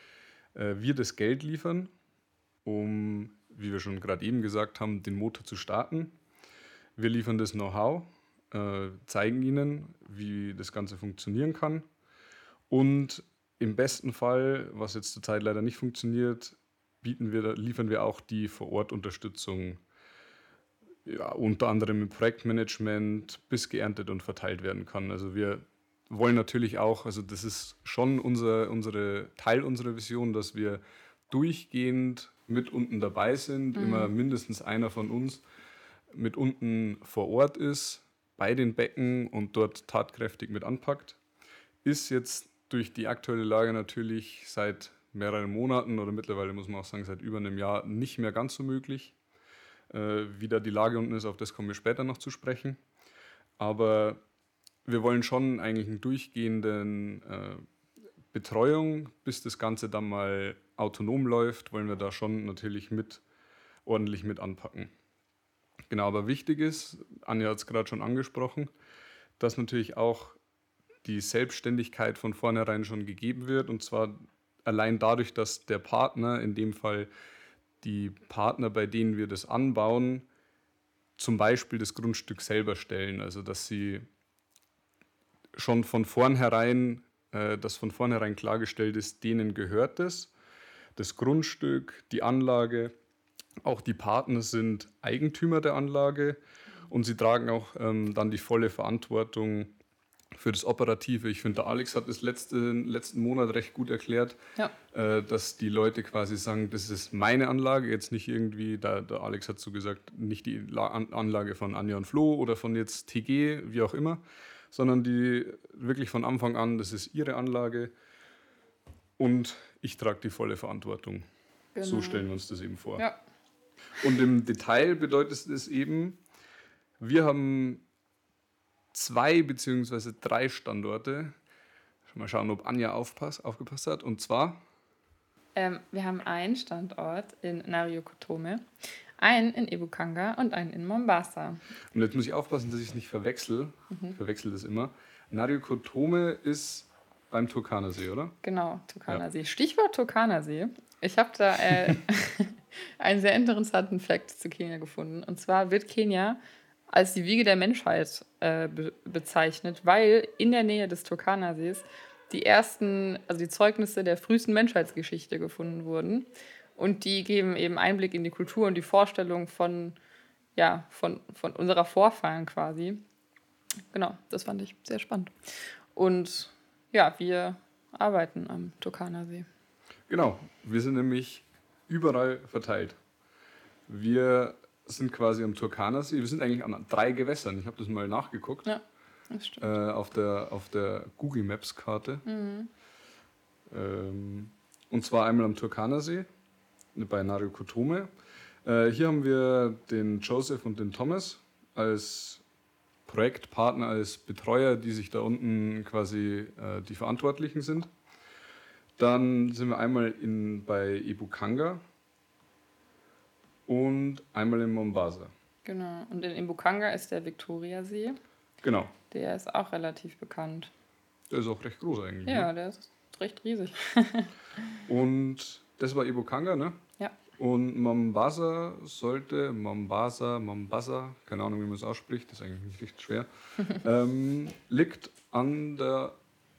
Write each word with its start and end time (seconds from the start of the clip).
äh, 0.54 0.76
wir 0.78 0.94
das 0.94 1.16
Geld 1.16 1.44
liefern, 1.44 1.90
um, 2.64 3.32
wie 3.50 3.72
wir 3.72 3.80
schon 3.80 4.00
gerade 4.00 4.26
eben 4.26 4.42
gesagt 4.42 4.80
haben, 4.80 5.04
den 5.04 5.16
Motor 5.16 5.46
zu 5.46 5.56
starten. 5.56 6.12
Wir 6.96 7.10
liefern 7.10 7.38
das 7.38 7.52
Know-how, 7.52 8.04
äh, 8.54 8.89
zeigen 9.06 9.42
ihnen, 9.44 9.96
wie 10.08 10.54
das 10.54 10.72
Ganze 10.72 10.98
funktionieren 10.98 11.54
kann 11.54 11.84
und 12.70 13.24
im 13.60 13.75
besten 13.75 14.13
Fall, 14.13 14.70
was 14.74 14.94
jetzt 14.94 15.13
zurzeit 15.13 15.42
leider 15.42 15.62
nicht 15.62 15.77
funktioniert, 15.77 16.56
bieten 17.01 17.32
wir, 17.32 17.56
liefern 17.56 17.89
wir 17.89 18.04
auch 18.04 18.22
die 18.22 18.48
Vor-Ort-Unterstützung, 18.48 19.80
ja, 21.06 21.32
unter 21.32 21.70
anderem 21.70 22.04
im 22.04 22.10
Projektmanagement, 22.10 23.39
bis 23.50 23.70
geerntet 23.70 24.10
und 24.10 24.22
verteilt 24.22 24.62
werden 24.62 24.86
kann. 24.86 25.10
Also 25.10 25.34
wir 25.34 25.62
wollen 26.10 26.36
natürlich 26.36 26.77
auch, 26.77 27.06
also 27.06 27.22
das 27.22 27.44
ist 27.44 27.77
schon 27.84 28.20
unser, 28.20 28.70
unsere 28.70 29.30
Teil 29.38 29.62
unserer 29.62 29.96
Vision, 29.96 30.34
dass 30.34 30.56
wir 30.56 30.80
durchgehend 31.32 32.32
mit 32.46 32.72
unten 32.72 33.00
dabei 33.00 33.36
sind, 33.36 33.77
mhm. 33.77 33.84
immer 33.84 34.08
mindestens 34.08 34.62
einer 34.62 34.89
von 34.89 35.12
uns 35.12 35.42
mit 36.13 36.38
unten 36.38 36.98
vor 37.01 37.27
Ort 37.27 37.58
ist, 37.58 38.07
bei 38.38 38.53
den 38.56 38.75
Becken 38.75 39.27
und 39.27 39.56
dort 39.56 39.88
tatkräftig 39.88 40.50
mit 40.50 40.63
anpackt. 40.63 41.17
Ist 41.84 42.10
jetzt 42.10 42.50
durch 42.70 42.94
die 42.94 43.08
aktuelle 43.08 43.44
Lage 43.44 43.74
natürlich 43.74 44.44
seit 44.48 44.91
mehreren 45.13 45.51
Monaten 45.51 46.00
oder 46.00 46.12
mittlerweile 46.12 46.53
muss 46.53 46.67
man 46.67 46.82
auch 46.82 46.86
sagen 46.86 47.06
seit 47.06 47.22
über 47.22 47.38
einem 47.38 47.58
Jahr 47.58 47.86
nicht 47.86 48.20
mehr 48.20 48.32
ganz 48.32 48.56
so 48.56 48.63
möglich. 48.63 49.13
Äh, 49.94 50.25
wie 50.39 50.48
da 50.48 50.60
die 50.60 50.70
Lage 50.70 51.00
unten 51.00 51.13
ist, 51.13 51.25
auf 51.25 51.38
das 51.38 51.53
kommen 51.53 51.67
wir 51.67 51.75
später 51.75 52.03
noch 52.03 52.17
zu 52.17 52.29
sprechen. 52.29 52.77
Aber 53.58 54.17
wir 54.86 55.01
wollen 55.03 55.24
schon 55.24 55.60
eigentlich 55.60 55.88
einen 55.88 56.01
durchgehenden 56.01 57.24
äh, 57.24 57.56
Betreuung, 58.34 59.10
bis 59.24 59.41
das 59.41 59.58
Ganze 59.58 59.89
dann 59.89 60.08
mal 60.08 60.56
autonom 60.75 61.25
läuft, 61.25 61.74
wollen 61.74 61.88
wir 61.88 61.96
da 61.96 62.12
schon 62.12 62.46
natürlich 62.46 62.91
mit 62.91 63.22
ordentlich 63.86 64.24
mit 64.24 64.39
anpacken. 64.39 64.89
Genau, 65.89 66.08
aber 66.08 66.27
wichtig 66.27 66.60
ist, 66.60 66.98
Anja 67.22 67.50
hat 67.50 67.58
es 67.58 67.65
gerade 67.65 67.88
schon 67.88 68.01
angesprochen, 68.01 68.70
dass 69.39 69.58
natürlich 69.58 69.96
auch 69.96 70.32
die 71.06 71.22
Selbstständigkeit 71.22 72.17
von 72.17 72.34
vornherein 72.34 72.84
schon 72.84 73.06
gegeben 73.06 73.48
wird. 73.48 73.70
Und 73.70 73.84
zwar 73.84 74.13
allein 74.65 75.00
dadurch, 75.00 75.34
dass 75.34 75.65
der 75.65 75.79
Partner, 75.79 76.41
in 76.41 76.56
dem 76.56 76.74
Fall 76.74 77.08
die 77.84 78.10
Partner, 78.10 78.70
bei 78.70 78.86
denen 78.86 79.17
wir 79.17 79.27
das 79.27 79.46
anbauen, 79.46 80.24
zum 81.17 81.38
Beispiel 81.38 81.79
das 81.79 81.94
Grundstück 81.94 82.41
selber 82.41 82.75
stellen. 82.75 83.22
Also 83.22 83.41
dass 83.41 83.67
sie 83.67 84.01
schon 85.56 85.84
von 85.84 86.06
vornherein, 86.06 87.03
äh, 87.32 87.58
dass 87.58 87.77
von 87.77 87.91
vornherein 87.91 88.36
klargestellt 88.36 88.96
ist, 88.98 89.24
denen 89.24 89.53
gehört 89.53 90.00
es. 90.00 90.34
Das 90.96 91.15
Grundstück, 91.15 92.03
die 92.12 92.24
Anlage 92.24 92.91
auch 93.64 93.82
die 93.82 93.94
Partner 93.94 94.42
sind 94.42 94.90
Eigentümer 95.02 95.62
der 95.62 95.74
Anlage 95.74 96.38
und 96.90 97.04
sie 97.04 97.16
tragen 97.16 97.50
auch 97.50 97.76
ähm, 97.80 98.14
dann 98.14 98.32
die 98.32 98.38
volle 98.38 98.70
Verantwortung 98.70 99.68
für 100.36 100.52
das 100.52 100.66
Operative. 100.66 101.30
Ich 101.30 101.42
finde, 101.42 101.62
der 101.62 101.68
Alex 101.68 101.96
hat 101.96 102.08
das 102.08 102.22
letzte, 102.22 102.58
letzten 102.58 103.22
Monat 103.22 103.56
recht 103.56 103.74
gut 103.74 103.90
erklärt, 103.90 104.36
ja. 104.58 104.70
äh, 104.94 105.24
dass 105.24 105.58
die 105.58 105.70
Leute 105.70 106.04
quasi 106.04 106.38
sagen, 106.38 106.70
das 106.70 106.90
ist 106.90 107.14
meine 107.14 107.48
Anlage, 107.48 107.90
jetzt 107.90 108.12
nicht 108.12 108.28
irgendwie, 108.28 108.78
da, 108.78 109.02
der 109.02 109.22
Alex 109.22 109.50
hat 109.50 109.60
so 109.60 109.72
gesagt, 109.72 110.18
nicht 110.18 110.46
die 110.46 110.58
La 110.58 110.88
Anlage 110.88 111.56
von 111.56 111.76
Anja 111.76 111.98
und 111.98 112.06
Flo 112.06 112.36
oder 112.36 112.56
von 112.56 112.76
jetzt 112.76 113.08
TG, 113.08 113.62
wie 113.66 113.82
auch 113.82 113.94
immer, 113.94 114.20
sondern 114.70 115.04
die 115.04 115.46
wirklich 115.74 116.10
von 116.10 116.24
Anfang 116.24 116.56
an, 116.56 116.78
das 116.78 116.94
ist 116.94 117.14
ihre 117.16 117.36
Anlage 117.36 117.92
und 119.18 119.56
ich 119.82 119.98
trage 119.98 120.20
die 120.22 120.30
volle 120.30 120.58
Verantwortung. 120.58 121.24
Genau. 121.74 121.86
So 121.86 122.02
stellen 122.02 122.28
wir 122.28 122.34
uns 122.34 122.48
das 122.48 122.62
eben 122.62 122.78
vor. 122.78 123.00
Ja. 123.00 123.20
Und 124.03 124.19
im 124.19 124.46
Detail 124.46 124.96
bedeutet 124.96 125.48
es 125.48 125.67
eben, 125.67 126.17
wir 127.00 127.25
haben 127.25 127.81
zwei 128.93 129.41
beziehungsweise 129.43 130.13
drei 130.13 130.50
Standorte. 130.50 131.34
Mal 132.17 132.27
schauen, 132.27 132.50
ob 132.50 132.65
Anja 132.65 132.93
aufpass, 132.93 133.39
aufgepasst 133.46 133.86
hat. 133.86 134.01
Und 134.01 134.22
zwar? 134.22 134.60
Ähm, 135.55 135.79
wir 135.91 136.03
haben 136.03 136.19
einen 136.22 136.55
Standort 136.55 137.25
in 137.43 137.60
Nariyokotome, 137.60 138.60
einen 139.17 139.53
in 139.53 139.67
Ebukanga 139.67 140.34
und 140.34 140.53
einen 140.53 140.72
in 140.72 140.88
Mombasa. 140.88 141.55
Und 141.93 142.01
jetzt 142.01 142.15
muss 142.15 142.25
ich 142.25 142.34
aufpassen, 142.34 142.72
dass 142.72 142.79
ich 142.79 142.89
es 142.89 142.96
nicht 142.96 143.07
verwechsel. 143.07 143.72
Mhm. 143.89 144.10
Ich 144.10 144.15
verwechsel 144.15 144.51
das 144.51 144.63
immer. 144.63 144.89
Nariyokotome 145.29 146.31
ist 146.31 146.90
beim 147.29 147.48
Turkana-See, 147.48 148.09
oder? 148.09 148.31
Genau, 148.42 148.79
Turkana-See. 148.87 149.40
Ja. 149.40 149.46
Stichwort 149.46 149.94
Turkana-See. 149.94 150.68
Ich 151.01 151.18
habe 151.18 151.31
da 151.38 151.55
äh, 151.57 151.96
einen 152.98 153.22
sehr 153.22 153.36
interessanten 153.36 154.00
Fakt 154.00 154.31
zu 154.31 154.50
Kenia 154.50 154.77
gefunden. 154.77 155.24
Und 155.24 155.40
zwar 155.40 155.72
wird 155.72 155.88
Kenia 155.88 156.38
als 156.88 157.14
die 157.14 157.25
Wiege 157.25 157.44
der 157.44 157.55
Menschheit 157.55 158.25
äh, 158.40 158.68
be 158.68 158.94
bezeichnet, 159.05 159.81
weil 159.83 160.27
in 160.38 160.51
der 160.51 160.64
Nähe 160.64 160.88
des 160.88 161.03
Turkana-Sees 161.03 161.83
die 162.31 162.46
ersten, 162.46 163.20
also 163.27 163.40
die 163.40 163.50
Zeugnisse 163.50 164.03
der 164.03 164.18
frühesten 164.18 164.53
Menschheitsgeschichte 164.53 165.40
gefunden 165.40 165.86
wurden. 165.86 166.25
Und 166.75 167.05
die 167.05 167.24
geben 167.24 167.55
eben 167.55 167.77
Einblick 167.77 168.14
in 168.14 168.24
die 168.24 168.29
Kultur 168.29 168.68
und 168.68 168.75
die 168.75 168.81
Vorstellung 168.81 169.48
von, 169.48 169.94
ja, 170.55 170.86
von, 170.90 171.22
von 171.33 171.53
unserer 171.53 171.86
Vorfahren 171.86 172.46
quasi. 172.46 172.98
Genau, 173.94 174.18
das 174.29 174.44
fand 174.44 174.62
ich 174.62 174.75
sehr 174.83 175.00
spannend. 175.00 175.31
Und 175.96 176.50
ja, 176.92 177.16
wir 177.18 177.55
arbeiten 177.92 178.50
am 178.50 178.72
Turkana-See. 178.79 179.46
Genau, 180.09 180.39
wir 180.63 180.81
sind 180.81 180.96
nämlich 180.96 181.43
überall 181.87 182.39
verteilt. 182.48 182.96
Wir 183.87 184.55
sind 184.85 185.11
quasi 185.11 185.43
am 185.43 185.53
Turkana-See. 185.53 186.17
Wir 186.17 186.27
sind 186.27 186.41
eigentlich 186.41 186.63
an 186.63 186.85
drei 186.89 187.11
Gewässern. 187.11 187.59
Ich 187.59 187.65
habe 187.65 187.77
das 187.77 187.87
mal 187.87 188.07
nachgeguckt. 188.07 188.67
Ja, 188.67 188.81
das 189.29 189.48
stimmt. 189.48 189.65
Äh, 189.65 189.91
auf, 189.91 190.09
der, 190.09 190.48
auf 190.51 190.70
der 190.70 191.05
Google 191.17 191.43
Maps-Karte. 191.43 192.22
Mhm. 192.25 192.67
Ähm, 193.74 194.50
und 194.89 195.03
zwar 195.03 195.25
einmal 195.25 195.46
am 195.46 195.55
Turkana-See 195.55 196.25
bei 196.96 197.24
Nario 197.24 197.50
Kotome. 197.50 198.07
Äh, 198.65 198.87
hier 198.87 199.07
haben 199.07 199.24
wir 199.24 199.75
den 199.91 200.20
Joseph 200.22 200.65
und 200.65 200.79
den 200.79 200.91
Thomas 200.91 201.39
als 201.75 202.39
Projektpartner, 203.07 203.87
als 203.87 204.17
Betreuer, 204.17 204.75
die 204.75 204.91
sich 204.91 205.09
da 205.09 205.20
unten 205.20 205.83
quasi 205.85 206.48
äh, 206.57 206.81
die 206.81 206.96
Verantwortlichen 206.96 207.61
sind. 207.61 207.87
Dann 208.98 209.51
sind 209.53 209.70
wir 209.70 209.77
einmal 209.77 210.12
in, 210.22 210.66
bei 210.66 210.96
Ibukanga 210.96 211.79
und 213.68 214.24
einmal 214.33 214.62
in 214.62 214.74
Mombasa. 214.74 215.27
Genau. 215.64 216.07
Und 216.10 216.24
in 216.24 216.36
Ibukanga 216.44 216.90
ist 216.92 217.12
der 217.12 217.24
Viktoriasee. 217.25 218.14
Genau. 218.64 218.88
Der 219.14 219.36
ist 219.36 219.53
auch 219.53 219.72
relativ 219.72 220.18
bekannt. 220.18 220.72
Der 221.31 221.40
ist 221.40 221.48
auch 221.48 221.64
recht 221.64 221.79
groß 221.79 222.00
eigentlich. 222.00 222.27
Ja, 222.27 222.48
ne? 222.48 222.53
der 222.55 222.70
ist 222.70 222.90
recht 223.20 223.44
riesig. 223.44 223.74
und 224.88 225.62
das 225.77 225.96
war 225.96 226.05
Ibukanga, 226.05 226.55
ne? 226.55 226.74
Ja. 227.00 227.12
Und 227.38 227.77
Mombasa 227.79 228.74
sollte, 228.83 229.51
Mombasa, 229.53 230.40
Mombasa, 230.40 231.16
keine 231.27 231.44
Ahnung, 231.44 231.62
wie 231.62 231.66
man 231.66 231.75
es 231.75 231.83
ausspricht, 231.83 232.31
das 232.31 232.40
ist 232.40 232.46
eigentlich 232.46 232.81
nicht 232.81 233.01
schwer, 233.01 233.25
ähm, 233.86 234.48
liegt 234.70 235.12
an 235.31 235.77
der 235.77 236.14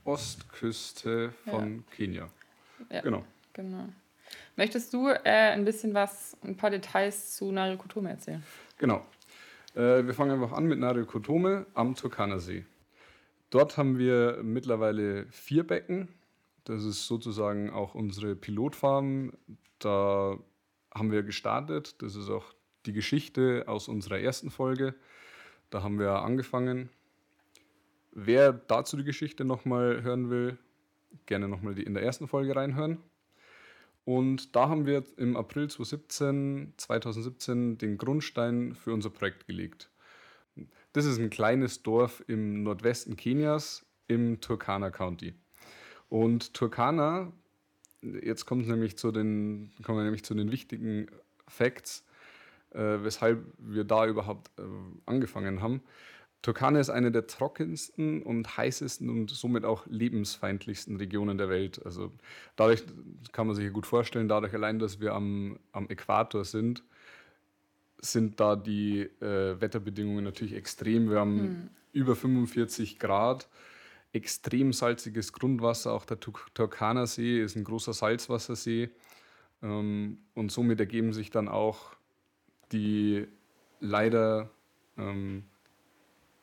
Ostküste 0.09 1.33
von 1.45 1.77
ja. 1.77 1.95
Kenia. 1.95 2.29
Ja, 2.91 3.01
genau. 3.03 3.25
genau. 3.53 3.89
Möchtest 4.57 4.93
du 4.95 5.09
äh, 5.09 5.21
ein 5.25 5.65
bisschen 5.65 5.93
was, 5.95 6.37
ein 6.43 6.57
paar 6.57 6.71
Details 6.71 7.37
zu 7.37 7.53
Narikotome 7.53 8.11
erzählen? 8.11 8.43
Genau. 8.79 9.07
Äh, 9.75 10.07
wir 10.07 10.15
fangen 10.15 10.33
einfach 10.33 10.57
an 10.57 10.65
mit 10.65 10.79
Narikotome 10.79 11.67
am 11.75 11.95
Turkana-See. 11.95 12.65
Dort 13.51 13.77
haben 13.77 13.99
wir 13.99 14.41
mittlerweile 14.43 15.27
vier 15.27 15.67
Becken. 15.67 16.09
Das 16.65 16.85
ist 16.85 17.07
sozusagen 17.07 17.71
auch 17.71 17.95
unsere 17.95 18.35
Pilotfarm. 18.35 19.33
Da 19.79 20.39
haben 20.95 21.13
wir 21.13 21.23
gestartet. 21.23 22.01
Das 22.03 22.15
ist 22.15 22.31
auch 22.31 22.55
die 22.87 22.93
Geschichte 22.93 23.65
aus 23.67 23.89
unserer 23.89 24.19
ersten 24.19 24.51
Folge. 24.51 24.95
Da 25.71 25.83
haben 25.83 25.99
wir 25.99 26.23
angefangen. 26.23 26.89
Wer 28.21 28.53
dazu 28.53 28.97
die 28.97 29.05
Geschichte 29.05 29.45
nochmal 29.45 30.03
hören 30.03 30.29
will, 30.29 30.59
gerne 31.27 31.47
nochmal 31.47 31.79
in 31.79 31.95
der 31.95 32.03
ersten 32.03 32.27
Folge 32.27 32.57
reinhören. 32.57 32.99
Und 34.05 34.57
da 34.57 34.69
haben 34.69 34.87
wir 34.87 35.05
im 35.19 35.37
April 35.37 35.71
2017, 35.71 36.75
2017 36.79 37.79
den 37.79 37.97
Grundstein 37.97 38.75
für 38.75 38.93
unser 38.93 39.11
Projekt 39.11 39.47
gelegt. 39.47 39.89
Das 40.95 41.05
ist 41.05 41.21
ein 41.21 41.31
kleines 41.31 41.85
Dorf 41.85 42.25
im 42.27 42.65
Nordwesten 42.65 43.15
Kenias 43.15 43.87
im 44.09 44.41
Turkana 44.41 44.91
County. 44.91 45.35
Und 46.09 46.55
Turkana, 46.55 47.33
jetzt 48.03 48.47
kommt 48.47 48.67
nämlich 48.67 48.99
zu 48.99 49.13
den, 49.13 49.71
kommen 49.85 49.99
wir 49.99 50.05
nämlich 50.05 50.25
zu 50.25 50.35
den 50.35 50.51
wichtigen 50.51 51.07
Facts, 51.47 52.05
äh, 52.71 52.81
weshalb 52.81 53.47
wir 53.59 53.85
da 53.85 54.09
überhaupt 54.09 54.51
äh, 54.59 54.63
angefangen 55.07 55.63
haben. 55.63 55.83
Turkana 56.43 56.79
ist 56.79 56.91
eine 56.91 57.11
der 57.11 57.27
trockensten 57.27 58.23
und 58.23 58.57
heißesten 58.57 59.11
und 59.11 59.31
somit 59.31 59.65
auch 59.65 59.87
lebensfeindlichsten 59.87 60.97
Regionen 60.97 61.37
der 61.37 61.49
Welt. 61.49 61.85
Also 61.85 62.13
dadurch 62.55 62.85
kann 63.33 63.49
man 63.49 63.57
sich 63.57 63.73
gut 63.73 63.87
vorstellen, 63.87 64.29
dadurch 64.29 64.55
allein, 64.55 64.79
dass 64.79 65.01
wir 65.01 65.15
am, 65.15 65.59
am 65.73 65.89
Äquator 65.89 66.45
sind, 66.45 66.85
sind 68.01 68.39
da 68.39 68.55
die 68.55 69.01
äh, 69.21 69.61
Wetterbedingungen 69.61 70.25
natürlich 70.25 70.55
extrem. 70.55 71.11
Wir 71.11 71.19
haben 71.19 71.39
hm. 71.39 71.71
über 71.93 72.15
45 72.15 73.01
Grad, 73.01 73.49
extrem 74.13 74.73
salziges 74.73 75.33
Grundwasser. 75.33 75.93
Auch 75.93 76.05
der 76.05 76.21
Turkana 76.21 77.07
See 77.07 77.43
ist 77.43 77.57
ein 77.57 77.65
großer 77.65 77.93
Salzwassersee. 77.93 78.91
Ähm, 79.63 80.19
und 80.35 80.53
somit 80.53 80.79
ergeben 80.79 81.13
sich 81.13 81.31
dann 81.31 81.49
auch 81.49 81.97
die 82.71 83.27
leider 83.81 84.51
ähm, 84.97 85.45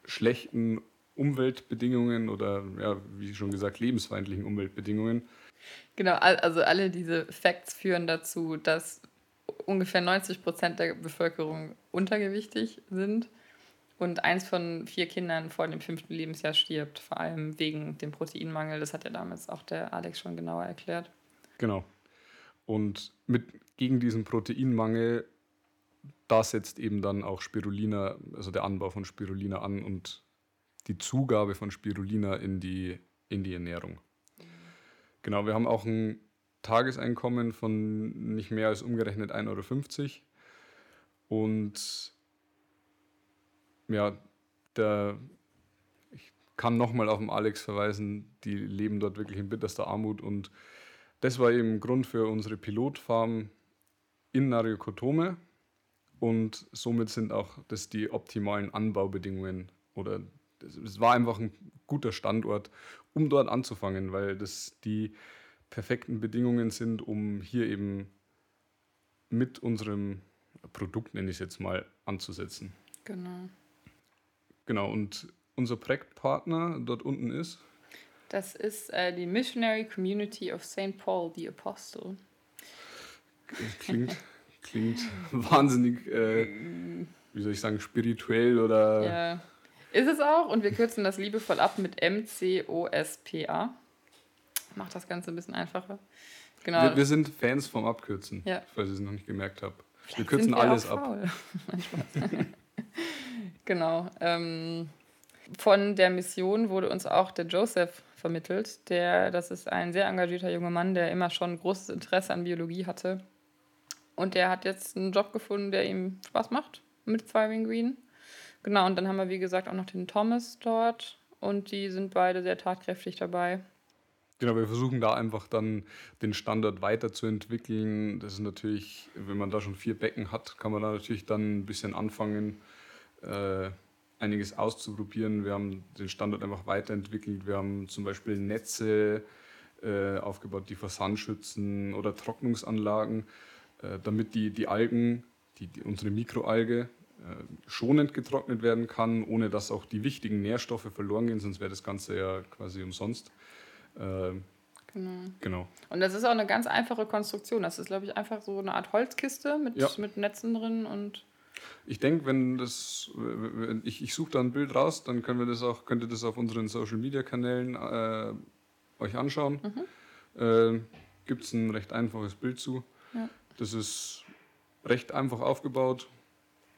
schlechten 0.05 0.81
Umweltbedingungen 1.15 2.29
oder, 2.29 2.63
ja, 2.79 2.97
wie 3.17 3.33
schon 3.33 3.51
gesagt, 3.51 3.79
lebensfeindlichen 3.79 4.43
Umweltbedingungen. 4.43 5.23
Genau, 5.95 6.15
also 6.15 6.61
alle 6.61 6.89
diese 6.89 7.25
Facts 7.31 7.73
führen 7.73 8.05
dazu, 8.05 8.57
dass 8.57 9.01
ungefähr 9.65 10.01
90 10.01 10.43
Prozent 10.43 10.79
der 10.79 10.93
Bevölkerung 10.93 11.75
untergewichtig 11.91 12.81
sind 12.89 13.29
und 13.97 14.25
eins 14.25 14.47
von 14.47 14.87
vier 14.87 15.07
Kindern 15.07 15.49
vor 15.49 15.67
dem 15.67 15.79
fünften 15.79 16.13
Lebensjahr 16.13 16.53
stirbt, 16.53 16.99
vor 16.99 17.19
allem 17.19 17.57
wegen 17.59 17.97
dem 17.97 18.11
Proteinmangel. 18.11 18.79
Das 18.79 18.93
hat 18.93 19.05
ja 19.05 19.09
damals 19.09 19.47
auch 19.47 19.63
der 19.63 19.93
Alex 19.93 20.19
schon 20.19 20.35
genauer 20.35 20.65
erklärt. 20.65 21.09
Genau. 21.57 21.85
Und 22.65 23.13
mit, 23.27 23.45
gegen 23.77 23.99
diesen 23.99 24.25
Proteinmangel, 24.25 25.25
da 26.27 26.43
setzt 26.43 26.79
eben 26.79 27.01
dann 27.01 27.23
auch 27.23 27.41
Spirulina, 27.41 28.17
also 28.33 28.51
der 28.51 28.63
Anbau 28.63 28.89
von 28.89 29.05
Spirulina 29.05 29.59
an 29.59 29.83
und 29.83 30.23
die 30.87 30.97
Zugabe 30.97 31.55
von 31.55 31.71
Spirulina 31.71 32.35
in 32.35 32.59
die, 32.59 32.99
in 33.29 33.43
die 33.43 33.53
Ernährung. 33.53 33.99
Genau, 35.21 35.45
wir 35.45 35.53
haben 35.53 35.67
auch 35.67 35.85
ein 35.85 36.19
Tageseinkommen 36.61 37.53
von 37.53 38.09
nicht 38.35 38.51
mehr 38.51 38.67
als 38.67 38.81
umgerechnet 38.81 39.31
1,50 39.31 40.01
Euro. 40.01 40.11
Und 41.27 42.13
ja, 43.87 44.17
der, 44.75 45.19
ich 46.11 46.31
kann 46.57 46.77
nochmal 46.77 47.09
auf 47.09 47.19
den 47.19 47.29
Alex 47.29 47.61
verweisen, 47.61 48.35
die 48.43 48.55
leben 48.55 48.99
dort 48.99 49.17
wirklich 49.17 49.39
in 49.39 49.49
bitterster 49.49 49.87
Armut 49.87 50.21
und 50.21 50.51
das 51.21 51.39
war 51.39 51.51
eben 51.51 51.79
Grund 51.79 52.05
für 52.05 52.27
unsere 52.27 52.57
Pilotfarm 52.57 53.49
in 54.31 54.49
Narikotome 54.49 55.37
und 56.19 56.67
somit 56.71 57.09
sind 57.09 57.31
auch 57.31 57.57
das 57.67 57.89
die 57.89 58.11
optimalen 58.11 58.73
Anbaubedingungen 58.73 59.71
oder 59.93 60.21
es 60.61 60.99
war 60.99 61.13
einfach 61.13 61.39
ein 61.39 61.51
guter 61.87 62.11
Standort, 62.11 62.71
um 63.13 63.29
dort 63.29 63.49
anzufangen, 63.49 64.11
weil 64.11 64.37
das 64.37 64.77
die 64.83 65.13
perfekten 65.69 66.19
Bedingungen 66.19 66.71
sind, 66.71 67.01
um 67.01 67.41
hier 67.41 67.67
eben 67.67 68.07
mit 69.29 69.59
unserem 69.59 70.21
Produkt, 70.73 71.13
nenne 71.13 71.29
ich 71.29 71.35
es 71.35 71.39
jetzt 71.39 71.59
mal, 71.59 71.85
anzusetzen. 72.05 72.73
Genau. 73.03 73.49
Genau, 74.65 74.91
und 74.91 75.27
unser 75.55 75.77
Projektpartner 75.77 76.79
dort 76.79 77.03
unten 77.03 77.31
ist? 77.31 77.59
Das 78.29 78.55
ist 78.55 78.89
äh, 78.91 79.15
die 79.15 79.27
Missionary 79.27 79.87
Community 79.87 80.51
of 80.51 80.63
St. 80.63 80.97
Paul 80.97 81.31
the 81.35 81.47
Apostle. 81.47 82.17
Klingt, 83.79 84.15
klingt 84.65 84.99
wahnsinnig, 85.31 86.05
äh, 86.07 86.47
wie 87.33 87.41
soll 87.41 87.51
ich 87.51 87.59
sagen, 87.59 87.79
spirituell 87.79 88.59
oder. 88.59 89.03
Ja, 89.03 89.39
ist 89.91 90.07
es 90.07 90.19
auch. 90.19 90.49
Und 90.49 90.63
wir 90.63 90.71
kürzen 90.71 91.03
das 91.03 91.17
liebevoll 91.17 91.59
ab 91.59 91.77
mit 91.77 92.01
M-C-O-S-P-A. 92.01 93.73
Macht 94.75 94.93
das 94.93 95.07
Ganze 95.07 95.31
ein 95.31 95.35
bisschen 95.35 95.53
einfacher. 95.53 95.99
Genau. 96.65 96.83
Wir, 96.83 96.97
wir 96.97 97.05
sind 97.05 97.29
Fans 97.29 97.67
vom 97.67 97.85
Abkürzen, 97.85 98.41
ja. 98.45 98.61
falls 98.73 98.89
ich 98.89 98.95
es 98.95 98.99
noch 98.99 99.11
nicht 99.11 99.27
gemerkt 99.27 99.61
habe. 99.61 99.75
Wir 100.15 100.25
kürzen 100.25 100.51
wir 100.51 100.57
alles 100.57 100.89
ab. 100.89 101.17
genau. 103.65 104.09
Ähm, 104.19 104.89
von 105.57 105.95
der 105.95 106.09
Mission 106.09 106.69
wurde 106.69 106.89
uns 106.89 107.05
auch 107.05 107.31
der 107.31 107.45
Joseph 107.45 108.03
vermittelt. 108.15 108.89
Der, 108.89 109.31
das 109.31 109.51
ist 109.51 109.71
ein 109.71 109.93
sehr 109.93 110.07
engagierter 110.07 110.51
junger 110.51 110.71
Mann, 110.71 110.93
der 110.93 111.11
immer 111.11 111.29
schon 111.29 111.59
großes 111.59 111.89
Interesse 111.89 112.33
an 112.33 112.43
Biologie 112.43 112.85
hatte. 112.85 113.21
Und 114.15 114.35
der 114.35 114.49
hat 114.49 114.65
jetzt 114.65 114.95
einen 114.95 115.11
Job 115.11 115.33
gefunden, 115.33 115.71
der 115.71 115.85
ihm 115.85 116.19
Spaß 116.27 116.51
macht 116.51 116.81
mit 117.05 117.29
Thriving 117.29 117.65
Green. 117.65 117.97
Genau, 118.63 118.85
und 118.85 118.95
dann 118.95 119.07
haben 119.07 119.17
wir, 119.17 119.29
wie 119.29 119.39
gesagt, 119.39 119.67
auch 119.67 119.73
noch 119.73 119.85
den 119.85 120.07
Thomas 120.07 120.57
dort. 120.59 121.19
Und 121.39 121.71
die 121.71 121.89
sind 121.89 122.13
beide 122.13 122.41
sehr 122.41 122.57
tatkräftig 122.57 123.17
dabei. 123.17 123.63
Genau, 124.39 124.55
wir 124.55 124.67
versuchen 124.67 124.99
da 124.99 125.13
einfach 125.13 125.47
dann 125.47 125.83
den 126.21 126.33
Standard 126.33 126.81
weiterzuentwickeln. 126.81 128.19
Das 128.19 128.33
ist 128.33 128.39
natürlich, 128.39 129.09
wenn 129.15 129.37
man 129.37 129.49
da 129.49 129.61
schon 129.61 129.75
vier 129.75 129.97
Becken 129.97 130.31
hat, 130.31 130.57
kann 130.57 130.71
man 130.71 130.81
da 130.81 130.91
natürlich 130.91 131.25
dann 131.25 131.59
ein 131.59 131.65
bisschen 131.65 131.93
anfangen, 131.93 132.61
äh, 133.21 133.69
einiges 134.19 134.57
auszuprobieren. 134.57 135.45
Wir 135.45 135.53
haben 135.53 135.85
den 135.97 136.09
Standard 136.09 136.43
einfach 136.43 136.65
weiterentwickelt. 136.65 137.47
Wir 137.47 137.55
haben 137.55 137.87
zum 137.87 138.03
Beispiel 138.03 138.37
Netze 138.37 139.23
äh, 139.81 140.17
aufgebaut, 140.17 140.69
die 140.69 140.75
vor 140.75 140.89
Sand 140.89 141.19
schützen 141.19 141.93
oder 141.93 142.15
Trocknungsanlagen, 142.15 143.25
äh, 143.81 143.99
damit 144.03 144.35
die, 144.35 144.51
die 144.51 144.67
Algen, 144.67 145.23
die, 145.57 145.67
die 145.67 145.81
unsere 145.83 146.11
Mikroalge, 146.11 146.89
äh, 147.25 147.43
schonend 147.67 148.13
getrocknet 148.13 148.61
werden 148.61 148.87
kann, 148.87 149.23
ohne 149.23 149.49
dass 149.49 149.71
auch 149.71 149.85
die 149.85 150.03
wichtigen 150.03 150.41
Nährstoffe 150.41 150.89
verloren 150.93 151.27
gehen, 151.27 151.39
sonst 151.39 151.59
wäre 151.59 151.69
das 151.69 151.83
Ganze 151.83 152.17
ja 152.17 152.41
quasi 152.51 152.83
umsonst. 152.83 153.31
Ähm, 153.97 154.43
genau. 154.93 155.31
genau. 155.39 155.67
Und 155.89 156.01
das 156.01 156.13
ist 156.13 156.23
auch 156.23 156.31
eine 156.31 156.45
ganz 156.45 156.67
einfache 156.67 157.05
Konstruktion. 157.05 157.63
Das 157.63 157.79
ist, 157.79 157.87
glaube 157.87 158.05
ich, 158.05 158.17
einfach 158.17 158.41
so 158.41 158.59
eine 158.59 158.73
Art 158.73 158.93
Holzkiste 158.93 159.57
mit, 159.57 159.75
ja. 159.75 159.89
mit 159.97 160.17
Netzen 160.17 160.53
drin 160.53 160.85
und. 160.85 161.25
Ich 161.87 161.99
denke, 161.99 162.25
wenn 162.25 162.57
das, 162.57 163.09
ich, 163.83 164.03
ich 164.03 164.13
suche 164.13 164.31
da 164.31 164.39
ein 164.41 164.51
Bild 164.51 164.75
raus, 164.75 165.03
dann 165.03 165.21
können 165.21 165.39
wir 165.39 165.45
das 165.45 165.63
auch, 165.63 165.85
könnt 165.85 166.03
ihr 166.03 166.09
das 166.09 166.23
auf 166.23 166.37
unseren 166.37 166.67
Social 166.67 166.97
Media 166.97 167.23
Kanälen 167.23 167.75
äh, 167.75 168.33
euch 168.99 169.15
anschauen. 169.15 169.61
Mhm. 169.63 170.41
Äh, 170.41 170.81
Gibt 171.25 171.43
es 171.43 171.53
ein 171.53 171.71
recht 171.71 171.93
einfaches 171.93 172.35
Bild 172.35 172.59
zu. 172.59 172.83
Ja. 173.13 173.29
Das 173.57 173.73
ist 173.73 174.23
recht 174.83 175.11
einfach 175.11 175.39
aufgebaut, 175.39 176.07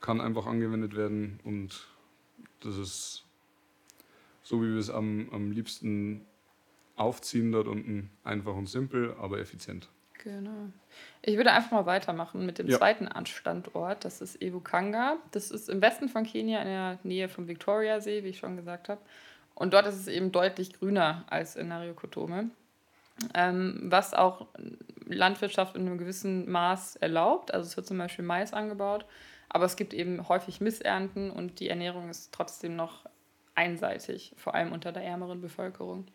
kann 0.01 0.21
einfach 0.21 0.45
angewendet 0.45 0.95
werden 0.95 1.39
und 1.43 1.87
das 2.61 2.77
ist 2.77 3.23
so, 4.43 4.61
wie 4.61 4.71
wir 4.71 4.79
es 4.79 4.89
am, 4.89 5.29
am 5.31 5.51
liebsten 5.51 6.25
aufziehen 6.95 7.51
dort 7.51 7.67
unten. 7.67 8.09
Einfach 8.23 8.55
und 8.55 8.67
simpel, 8.67 9.15
aber 9.19 9.39
effizient. 9.39 9.89
Genau. 10.23 10.69
Ich 11.21 11.37
würde 11.37 11.51
einfach 11.51 11.71
mal 11.71 11.85
weitermachen 11.85 12.45
mit 12.45 12.57
dem 12.57 12.67
ja. 12.67 12.77
zweiten 12.77 13.07
Standort. 13.25 14.03
Das 14.03 14.21
ist 14.21 14.41
Evukanga. 14.41 15.17
Das 15.31 15.51
ist 15.51 15.69
im 15.69 15.81
Westen 15.81 16.09
von 16.09 16.23
Kenia 16.23 16.61
in 16.61 16.67
der 16.67 16.99
Nähe 17.03 17.29
vom 17.29 17.47
Victoriasee, 17.47 18.23
wie 18.23 18.29
ich 18.29 18.39
schon 18.39 18.55
gesagt 18.55 18.89
habe. 18.89 19.01
Und 19.53 19.73
dort 19.73 19.87
ist 19.87 19.95
es 19.95 20.07
eben 20.07 20.31
deutlich 20.31 20.73
grüner 20.73 21.25
als 21.29 21.55
in 21.55 21.67
Narikotome. 21.67 22.49
Ähm, 23.33 23.79
was 23.85 24.13
auch 24.13 24.47
Landwirtschaft 25.09 25.75
in 25.75 25.87
einem 25.87 25.97
gewissen 25.97 26.49
Maß 26.49 26.97
erlaubt. 26.97 27.53
Also 27.53 27.67
es 27.67 27.77
wird 27.77 27.87
zum 27.87 27.97
Beispiel 27.97 28.25
Mais 28.25 28.53
angebaut, 28.53 29.05
aber 29.49 29.65
es 29.65 29.75
gibt 29.75 29.93
eben 29.93 30.27
häufig 30.27 30.61
Missernten 30.61 31.31
und 31.31 31.59
die 31.59 31.69
Ernährung 31.69 32.09
ist 32.09 32.33
trotzdem 32.33 32.75
noch 32.75 33.05
einseitig, 33.55 34.33
vor 34.37 34.55
allem 34.55 34.71
unter 34.71 34.91
der 34.91 35.03
ärmeren 35.03 35.41
Bevölkerung. 35.41 36.05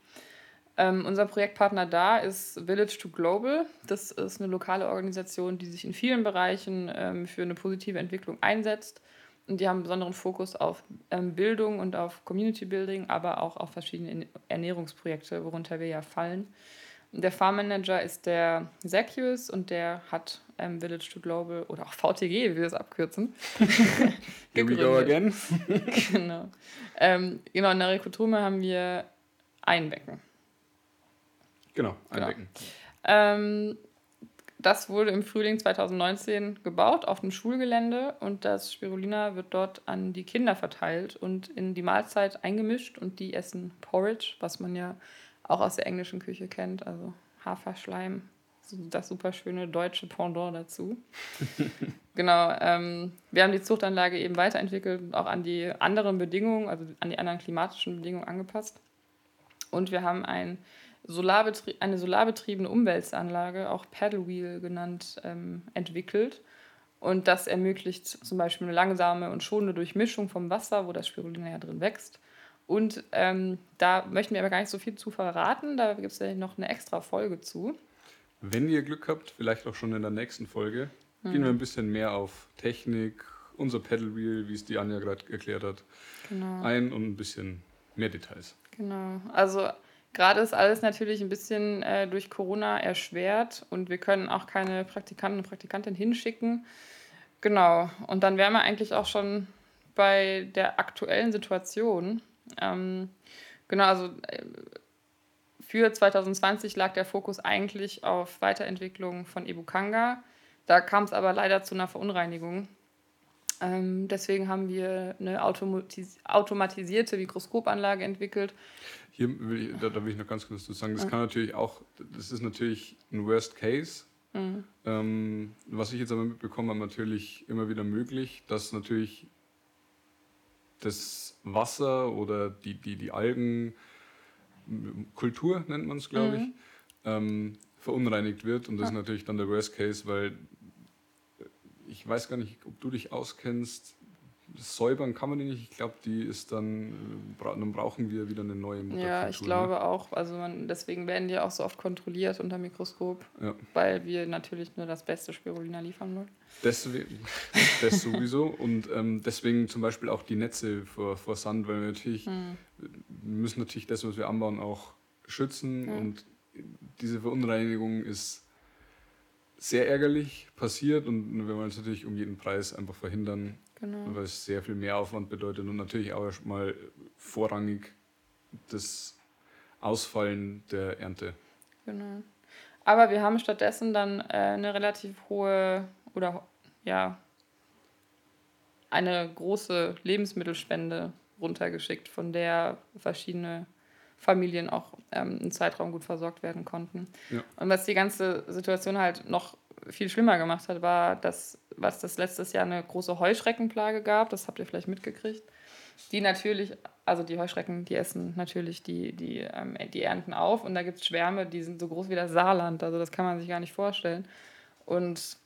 Ähm, 0.76 1.04
unser 1.04 1.26
Projektpartner 1.26 1.84
da 1.84 2.18
ist 2.18 2.58
Village 2.64 2.96
to 2.98 3.08
Global. 3.10 3.66
Das 3.86 4.10
ist 4.10 4.40
eine 4.40 4.50
lokale 4.50 4.88
Organisation, 4.88 5.58
die 5.58 5.66
sich 5.66 5.84
in 5.84 5.92
vielen 5.92 6.24
Bereichen 6.24 6.90
ähm, 6.94 7.26
für 7.26 7.42
eine 7.42 7.54
positive 7.54 7.98
Entwicklung 7.98 8.38
einsetzt. 8.40 9.02
Und 9.48 9.60
die 9.60 9.68
haben 9.68 9.78
einen 9.78 9.82
besonderen 9.82 10.12
Fokus 10.12 10.56
auf 10.56 10.82
ähm, 11.10 11.34
Bildung 11.34 11.80
und 11.80 11.96
auf 11.96 12.24
Community 12.24 12.64
Building, 12.64 13.10
aber 13.10 13.42
auch 13.42 13.56
auf 13.56 13.70
verschiedene 13.70 14.28
Ernährungsprojekte, 14.48 15.44
worunter 15.44 15.80
wir 15.80 15.88
ja 15.88 16.00
fallen. 16.00 16.54
Der 17.14 17.30
Farmmanager 17.30 18.02
ist 18.02 18.24
der 18.24 18.70
Zacchius 18.78 19.50
und 19.50 19.68
der 19.68 20.00
hat 20.10 20.40
ähm, 20.56 20.80
Village 20.80 21.10
to 21.12 21.20
Global 21.20 21.64
oder 21.64 21.84
auch 21.84 21.92
VTG, 21.92 22.50
wie 22.50 22.56
wir 22.56 22.64
es 22.64 22.72
abkürzen. 22.72 23.34
Here 24.54 24.66
we 24.66 24.76
go 24.76 24.96
again. 24.96 25.34
genau. 26.12 26.48
Ähm, 26.98 27.40
genau, 27.52 27.70
in 27.70 27.78
der 27.78 27.90
Rekrutume 27.90 28.40
haben 28.40 28.62
wir 28.62 29.04
ein 29.60 29.90
Becken. 29.90 30.20
Genau, 31.74 31.90
ein 32.08 32.14
genau. 32.14 32.26
Becken. 32.28 32.48
Ähm, 33.04 33.78
das 34.58 34.88
wurde 34.88 35.10
im 35.10 35.22
Frühling 35.22 35.58
2019 35.58 36.60
gebaut 36.62 37.04
auf 37.04 37.20
dem 37.20 37.30
Schulgelände 37.30 38.14
und 38.20 38.46
das 38.46 38.72
Spirulina 38.72 39.34
wird 39.34 39.46
dort 39.50 39.82
an 39.86 40.14
die 40.14 40.24
Kinder 40.24 40.56
verteilt 40.56 41.16
und 41.16 41.48
in 41.48 41.74
die 41.74 41.82
Mahlzeit 41.82 42.42
eingemischt 42.42 42.96
und 42.96 43.18
die 43.18 43.34
essen 43.34 43.72
Porridge, 43.82 44.36
was 44.40 44.60
man 44.60 44.76
ja 44.76 44.96
auch 45.44 45.60
aus 45.60 45.76
der 45.76 45.86
englischen 45.86 46.20
Küche 46.20 46.48
kennt, 46.48 46.86
also 46.86 47.12
Haferschleim, 47.44 48.22
das 48.70 49.08
super 49.08 49.32
schöne 49.32 49.68
deutsche 49.68 50.06
Pendant 50.06 50.54
dazu. 50.54 50.96
genau, 52.14 52.54
ähm, 52.60 53.12
wir 53.30 53.42
haben 53.42 53.52
die 53.52 53.62
Zuchtanlage 53.62 54.18
eben 54.18 54.36
weiterentwickelt 54.36 55.00
und 55.02 55.14
auch 55.14 55.26
an 55.26 55.42
die 55.42 55.72
anderen 55.78 56.18
Bedingungen, 56.18 56.68
also 56.68 56.86
an 57.00 57.10
die 57.10 57.18
anderen 57.18 57.38
klimatischen 57.38 57.96
Bedingungen 57.96 58.26
angepasst. 58.26 58.80
Und 59.70 59.90
wir 59.90 60.02
haben 60.02 60.24
ein 60.24 60.58
Solarbetrie 61.04 61.76
eine 61.80 61.98
solarbetriebene 61.98 62.68
Umwälzanlage, 62.68 63.70
auch 63.70 63.86
Paddlewheel 63.90 64.60
genannt, 64.60 65.20
ähm, 65.24 65.62
entwickelt. 65.74 66.40
Und 67.00 67.26
das 67.26 67.48
ermöglicht 67.48 68.06
zum 68.06 68.38
Beispiel 68.38 68.68
eine 68.68 68.74
langsame 68.74 69.30
und 69.30 69.42
schonende 69.42 69.74
Durchmischung 69.74 70.28
vom 70.28 70.50
Wasser, 70.50 70.86
wo 70.86 70.92
das 70.92 71.08
Spirulina 71.08 71.50
ja 71.50 71.58
drin 71.58 71.80
wächst. 71.80 72.20
Und 72.66 73.04
ähm, 73.12 73.58
da 73.78 74.06
möchten 74.10 74.34
wir 74.34 74.40
aber 74.40 74.50
gar 74.50 74.60
nicht 74.60 74.70
so 74.70 74.78
viel 74.78 74.94
zu 74.94 75.10
verraten. 75.10 75.76
Da 75.76 75.94
gibt 75.94 76.12
es 76.12 76.18
ja 76.18 76.34
noch 76.34 76.56
eine 76.56 76.68
extra 76.68 77.00
Folge 77.00 77.40
zu. 77.40 77.76
wenn 78.40 78.68
ihr 78.68 78.82
Glück 78.82 79.08
habt, 79.08 79.30
vielleicht 79.30 79.66
auch 79.66 79.74
schon 79.74 79.92
in 79.92 80.02
der 80.02 80.10
nächsten 80.10 80.46
Folge, 80.46 80.90
mhm. 81.22 81.32
gehen 81.32 81.42
wir 81.42 81.50
ein 81.50 81.58
bisschen 81.58 81.90
mehr 81.90 82.12
auf 82.12 82.48
Technik, 82.56 83.24
unser 83.56 83.78
Pedal 83.78 84.16
Wheel, 84.16 84.48
wie 84.48 84.54
es 84.54 84.64
die 84.64 84.78
Anja 84.78 84.98
gerade 84.98 85.30
erklärt 85.30 85.62
hat, 85.62 85.84
genau. 86.28 86.62
ein 86.62 86.92
und 86.92 87.04
ein 87.04 87.16
bisschen 87.16 87.62
mehr 87.94 88.08
Details. 88.08 88.56
Genau. 88.76 89.20
Also 89.32 89.68
gerade 90.12 90.40
ist 90.40 90.54
alles 90.54 90.82
natürlich 90.82 91.20
ein 91.20 91.28
bisschen 91.28 91.82
äh, 91.82 92.08
durch 92.08 92.30
Corona 92.30 92.78
erschwert 92.78 93.66
und 93.70 93.88
wir 93.88 93.98
können 93.98 94.28
auch 94.28 94.46
keine 94.46 94.84
Praktikanten 94.84 95.40
und 95.40 95.48
Praktikantinnen 95.48 95.96
hinschicken. 95.96 96.66
Genau. 97.40 97.90
Und 98.06 98.22
dann 98.22 98.36
wären 98.38 98.52
wir 98.52 98.60
eigentlich 98.60 98.94
auch 98.94 99.06
schon 99.06 99.46
bei 99.94 100.48
der 100.54 100.78
aktuellen 100.78 101.32
Situation. 101.32 102.22
Ähm, 102.60 103.08
genau, 103.68 103.84
also 103.84 104.06
äh, 104.28 104.44
für 105.60 105.92
2020 105.92 106.76
lag 106.76 106.92
der 106.92 107.04
Fokus 107.04 107.38
eigentlich 107.38 108.04
auf 108.04 108.40
Weiterentwicklung 108.40 109.24
von 109.24 109.46
Ebukanga. 109.46 110.22
Da 110.66 110.80
kam 110.80 111.04
es 111.04 111.12
aber 111.12 111.32
leider 111.32 111.62
zu 111.62 111.74
einer 111.74 111.88
Verunreinigung. 111.88 112.68
Ähm, 113.62 114.08
deswegen 114.08 114.48
haben 114.48 114.68
wir 114.68 115.14
eine 115.20 115.42
automatis 115.42 116.18
automatisierte 116.24 117.16
Mikroskopanlage 117.16 118.04
entwickelt. 118.04 118.54
Hier 119.12 119.28
will 119.40 119.70
ich, 119.70 119.80
da, 119.80 119.88
da, 119.88 120.04
will 120.04 120.12
ich 120.12 120.18
noch 120.18 120.26
ganz 120.26 120.48
kurz 120.48 120.64
zu 120.64 120.72
sagen, 120.72 120.94
das 120.94 121.06
kann 121.06 121.20
natürlich 121.20 121.54
auch, 121.54 121.80
das 122.12 122.32
ist 122.32 122.42
natürlich 122.42 122.96
ein 123.12 123.24
Worst 123.24 123.56
Case. 123.56 124.04
Mhm. 124.32 124.64
Ähm, 124.84 125.52
was 125.66 125.92
ich 125.92 126.00
jetzt 126.00 126.10
aber 126.10 126.24
mitbekommen 126.24 126.70
habe, 126.70 126.80
natürlich 126.80 127.48
immer 127.48 127.68
wieder 127.68 127.84
möglich, 127.84 128.42
dass 128.48 128.72
natürlich 128.72 129.26
das 130.84 131.40
Wasser 131.44 132.12
oder 132.12 132.50
die, 132.50 132.74
die, 132.74 132.96
die 132.96 133.10
Algenkultur, 133.10 133.74
nennt 135.68 135.86
man 135.86 135.96
es, 135.96 136.08
glaube 136.08 136.38
mhm. 136.38 136.42
ich, 136.42 136.50
ähm, 137.04 137.58
verunreinigt 137.76 138.44
wird. 138.44 138.68
Und 138.68 138.76
das 138.78 138.90
ist 138.90 138.94
natürlich 138.94 139.24
dann 139.24 139.36
der 139.36 139.48
Worst 139.48 139.74
Case, 139.74 140.06
weil 140.06 140.38
ich 141.86 142.06
weiß 142.06 142.28
gar 142.28 142.36
nicht, 142.36 142.64
ob 142.64 142.80
du 142.80 142.90
dich 142.90 143.12
auskennst. 143.12 143.96
Säubern 144.56 145.14
kann 145.14 145.30
man 145.30 145.38
die 145.38 145.44
nicht. 145.44 145.70
Ich 145.70 145.76
glaube, 145.76 145.94
die 146.04 146.22
ist 146.22 146.52
dann, 146.52 147.36
dann 147.38 147.72
brauchen 147.72 148.10
wir 148.10 148.28
wieder 148.28 148.42
eine 148.42 148.54
neue 148.54 148.82
Mutterkultur. 148.82 149.08
Ja, 149.08 149.28
ich 149.28 149.40
glaube 149.40 149.74
ne? 149.74 149.82
auch. 149.82 150.12
Also 150.12 150.34
man, 150.34 150.68
deswegen 150.68 151.06
werden 151.06 151.28
die 151.28 151.38
auch 151.38 151.50
so 151.50 151.64
oft 151.64 151.78
kontrolliert 151.78 152.40
unter 152.40 152.58
Mikroskop, 152.58 153.24
ja. 153.40 153.54
weil 153.74 154.04
wir 154.04 154.26
natürlich 154.26 154.76
nur 154.76 154.86
das 154.86 155.04
beste 155.04 155.32
Spirulina 155.32 155.80
liefern 155.80 156.16
wollen. 156.16 156.30
Deswegen, 156.62 157.18
das 157.80 158.02
sowieso. 158.02 158.46
Und 158.46 158.88
ähm, 158.94 159.22
deswegen 159.22 159.68
zum 159.68 159.82
Beispiel 159.82 160.08
auch 160.08 160.22
die 160.22 160.36
Netze 160.36 160.84
vor, 160.86 161.16
vor 161.16 161.36
Sand, 161.36 161.68
weil 161.68 161.80
wir 161.80 161.88
natürlich, 161.88 162.26
hm. 162.26 162.56
müssen 163.22 163.60
natürlich 163.60 163.86
das, 163.86 164.04
was 164.04 164.16
wir 164.16 164.28
anbauen, 164.28 164.60
auch 164.60 164.92
schützen. 165.26 165.86
Hm. 165.86 165.98
Und 165.98 166.24
diese 167.00 167.20
Verunreinigung 167.20 168.02
ist 168.02 168.41
sehr 169.62 169.88
ärgerlich 169.88 170.48
passiert 170.56 171.06
und 171.06 171.46
wir 171.46 171.56
wollen 171.56 171.68
es 171.68 171.76
natürlich 171.76 172.04
um 172.04 172.16
jeden 172.16 172.36
Preis 172.36 172.74
einfach 172.74 172.96
verhindern, 172.96 173.56
genau. 173.76 174.12
weil 174.12 174.24
es 174.24 174.44
sehr 174.44 174.60
viel 174.60 174.74
mehr 174.74 174.96
Aufwand 174.96 175.28
bedeutet 175.28 175.68
und 175.68 175.76
natürlich 175.76 176.12
auch 176.12 176.24
erstmal 176.24 176.74
vorrangig 177.16 177.92
das 178.70 179.16
Ausfallen 179.80 180.64
der 180.72 180.98
Ernte. 180.98 181.34
Genau. 181.86 182.22
Aber 182.84 183.10
wir 183.10 183.22
haben 183.22 183.38
stattdessen 183.38 183.94
dann 183.94 184.18
äh, 184.18 184.32
eine 184.32 184.74
relativ 184.74 185.16
hohe 185.28 185.86
oder 186.12 186.44
ja 186.82 187.20
eine 188.90 189.30
große 189.32 189.94
Lebensmittelspende 190.02 191.12
runtergeschickt, 191.40 192.08
von 192.08 192.32
der 192.32 192.78
verschiedene 192.96 193.66
Familien 194.22 194.70
auch 194.70 194.92
ähm, 195.10 195.38
einen 195.40 195.50
Zeitraum 195.50 195.90
gut 195.90 196.04
versorgt 196.04 196.44
werden 196.44 196.64
konnten. 196.64 197.08
Ja. 197.30 197.42
Und 197.56 197.68
was 197.68 197.84
die 197.84 197.94
ganze 197.94 198.44
Situation 198.46 198.96
halt 198.96 199.28
noch 199.28 199.56
viel 199.90 200.08
schlimmer 200.08 200.38
gemacht 200.38 200.68
hat, 200.68 200.80
war, 200.80 201.16
dass 201.16 201.58
was 201.76 201.98
das 201.98 202.18
letztes 202.18 202.52
Jahr 202.52 202.64
eine 202.64 202.82
große 202.84 203.18
Heuschreckenplage 203.18 204.00
gab, 204.02 204.30
das 204.30 204.46
habt 204.46 204.60
ihr 204.60 204.66
vielleicht 204.66 204.86
mitgekriegt, 204.86 205.42
die 206.12 206.20
natürlich, 206.20 206.72
also 207.04 207.24
die 207.24 207.36
Heuschrecken, 207.36 207.84
die 207.84 207.96
essen 207.96 208.34
natürlich 208.36 208.84
die, 208.84 209.12
die, 209.12 209.38
ähm, 209.38 209.76
die 209.92 210.04
Ernten 210.04 210.34
auf 210.34 210.62
und 210.62 210.76
da 210.76 210.84
gibt 210.84 210.98
es 210.98 211.06
Schwärme, 211.06 211.44
die 211.44 211.64
sind 211.64 211.80
so 211.80 211.88
groß 211.88 212.08
wie 212.08 212.14
das 212.14 212.30
Saarland, 212.30 212.84
also 212.84 213.00
das 213.00 213.10
kann 213.10 213.24
man 213.24 213.40
sich 213.40 213.48
gar 213.48 213.58
nicht 213.58 213.72
vorstellen. 213.72 214.28
Und 214.86 215.36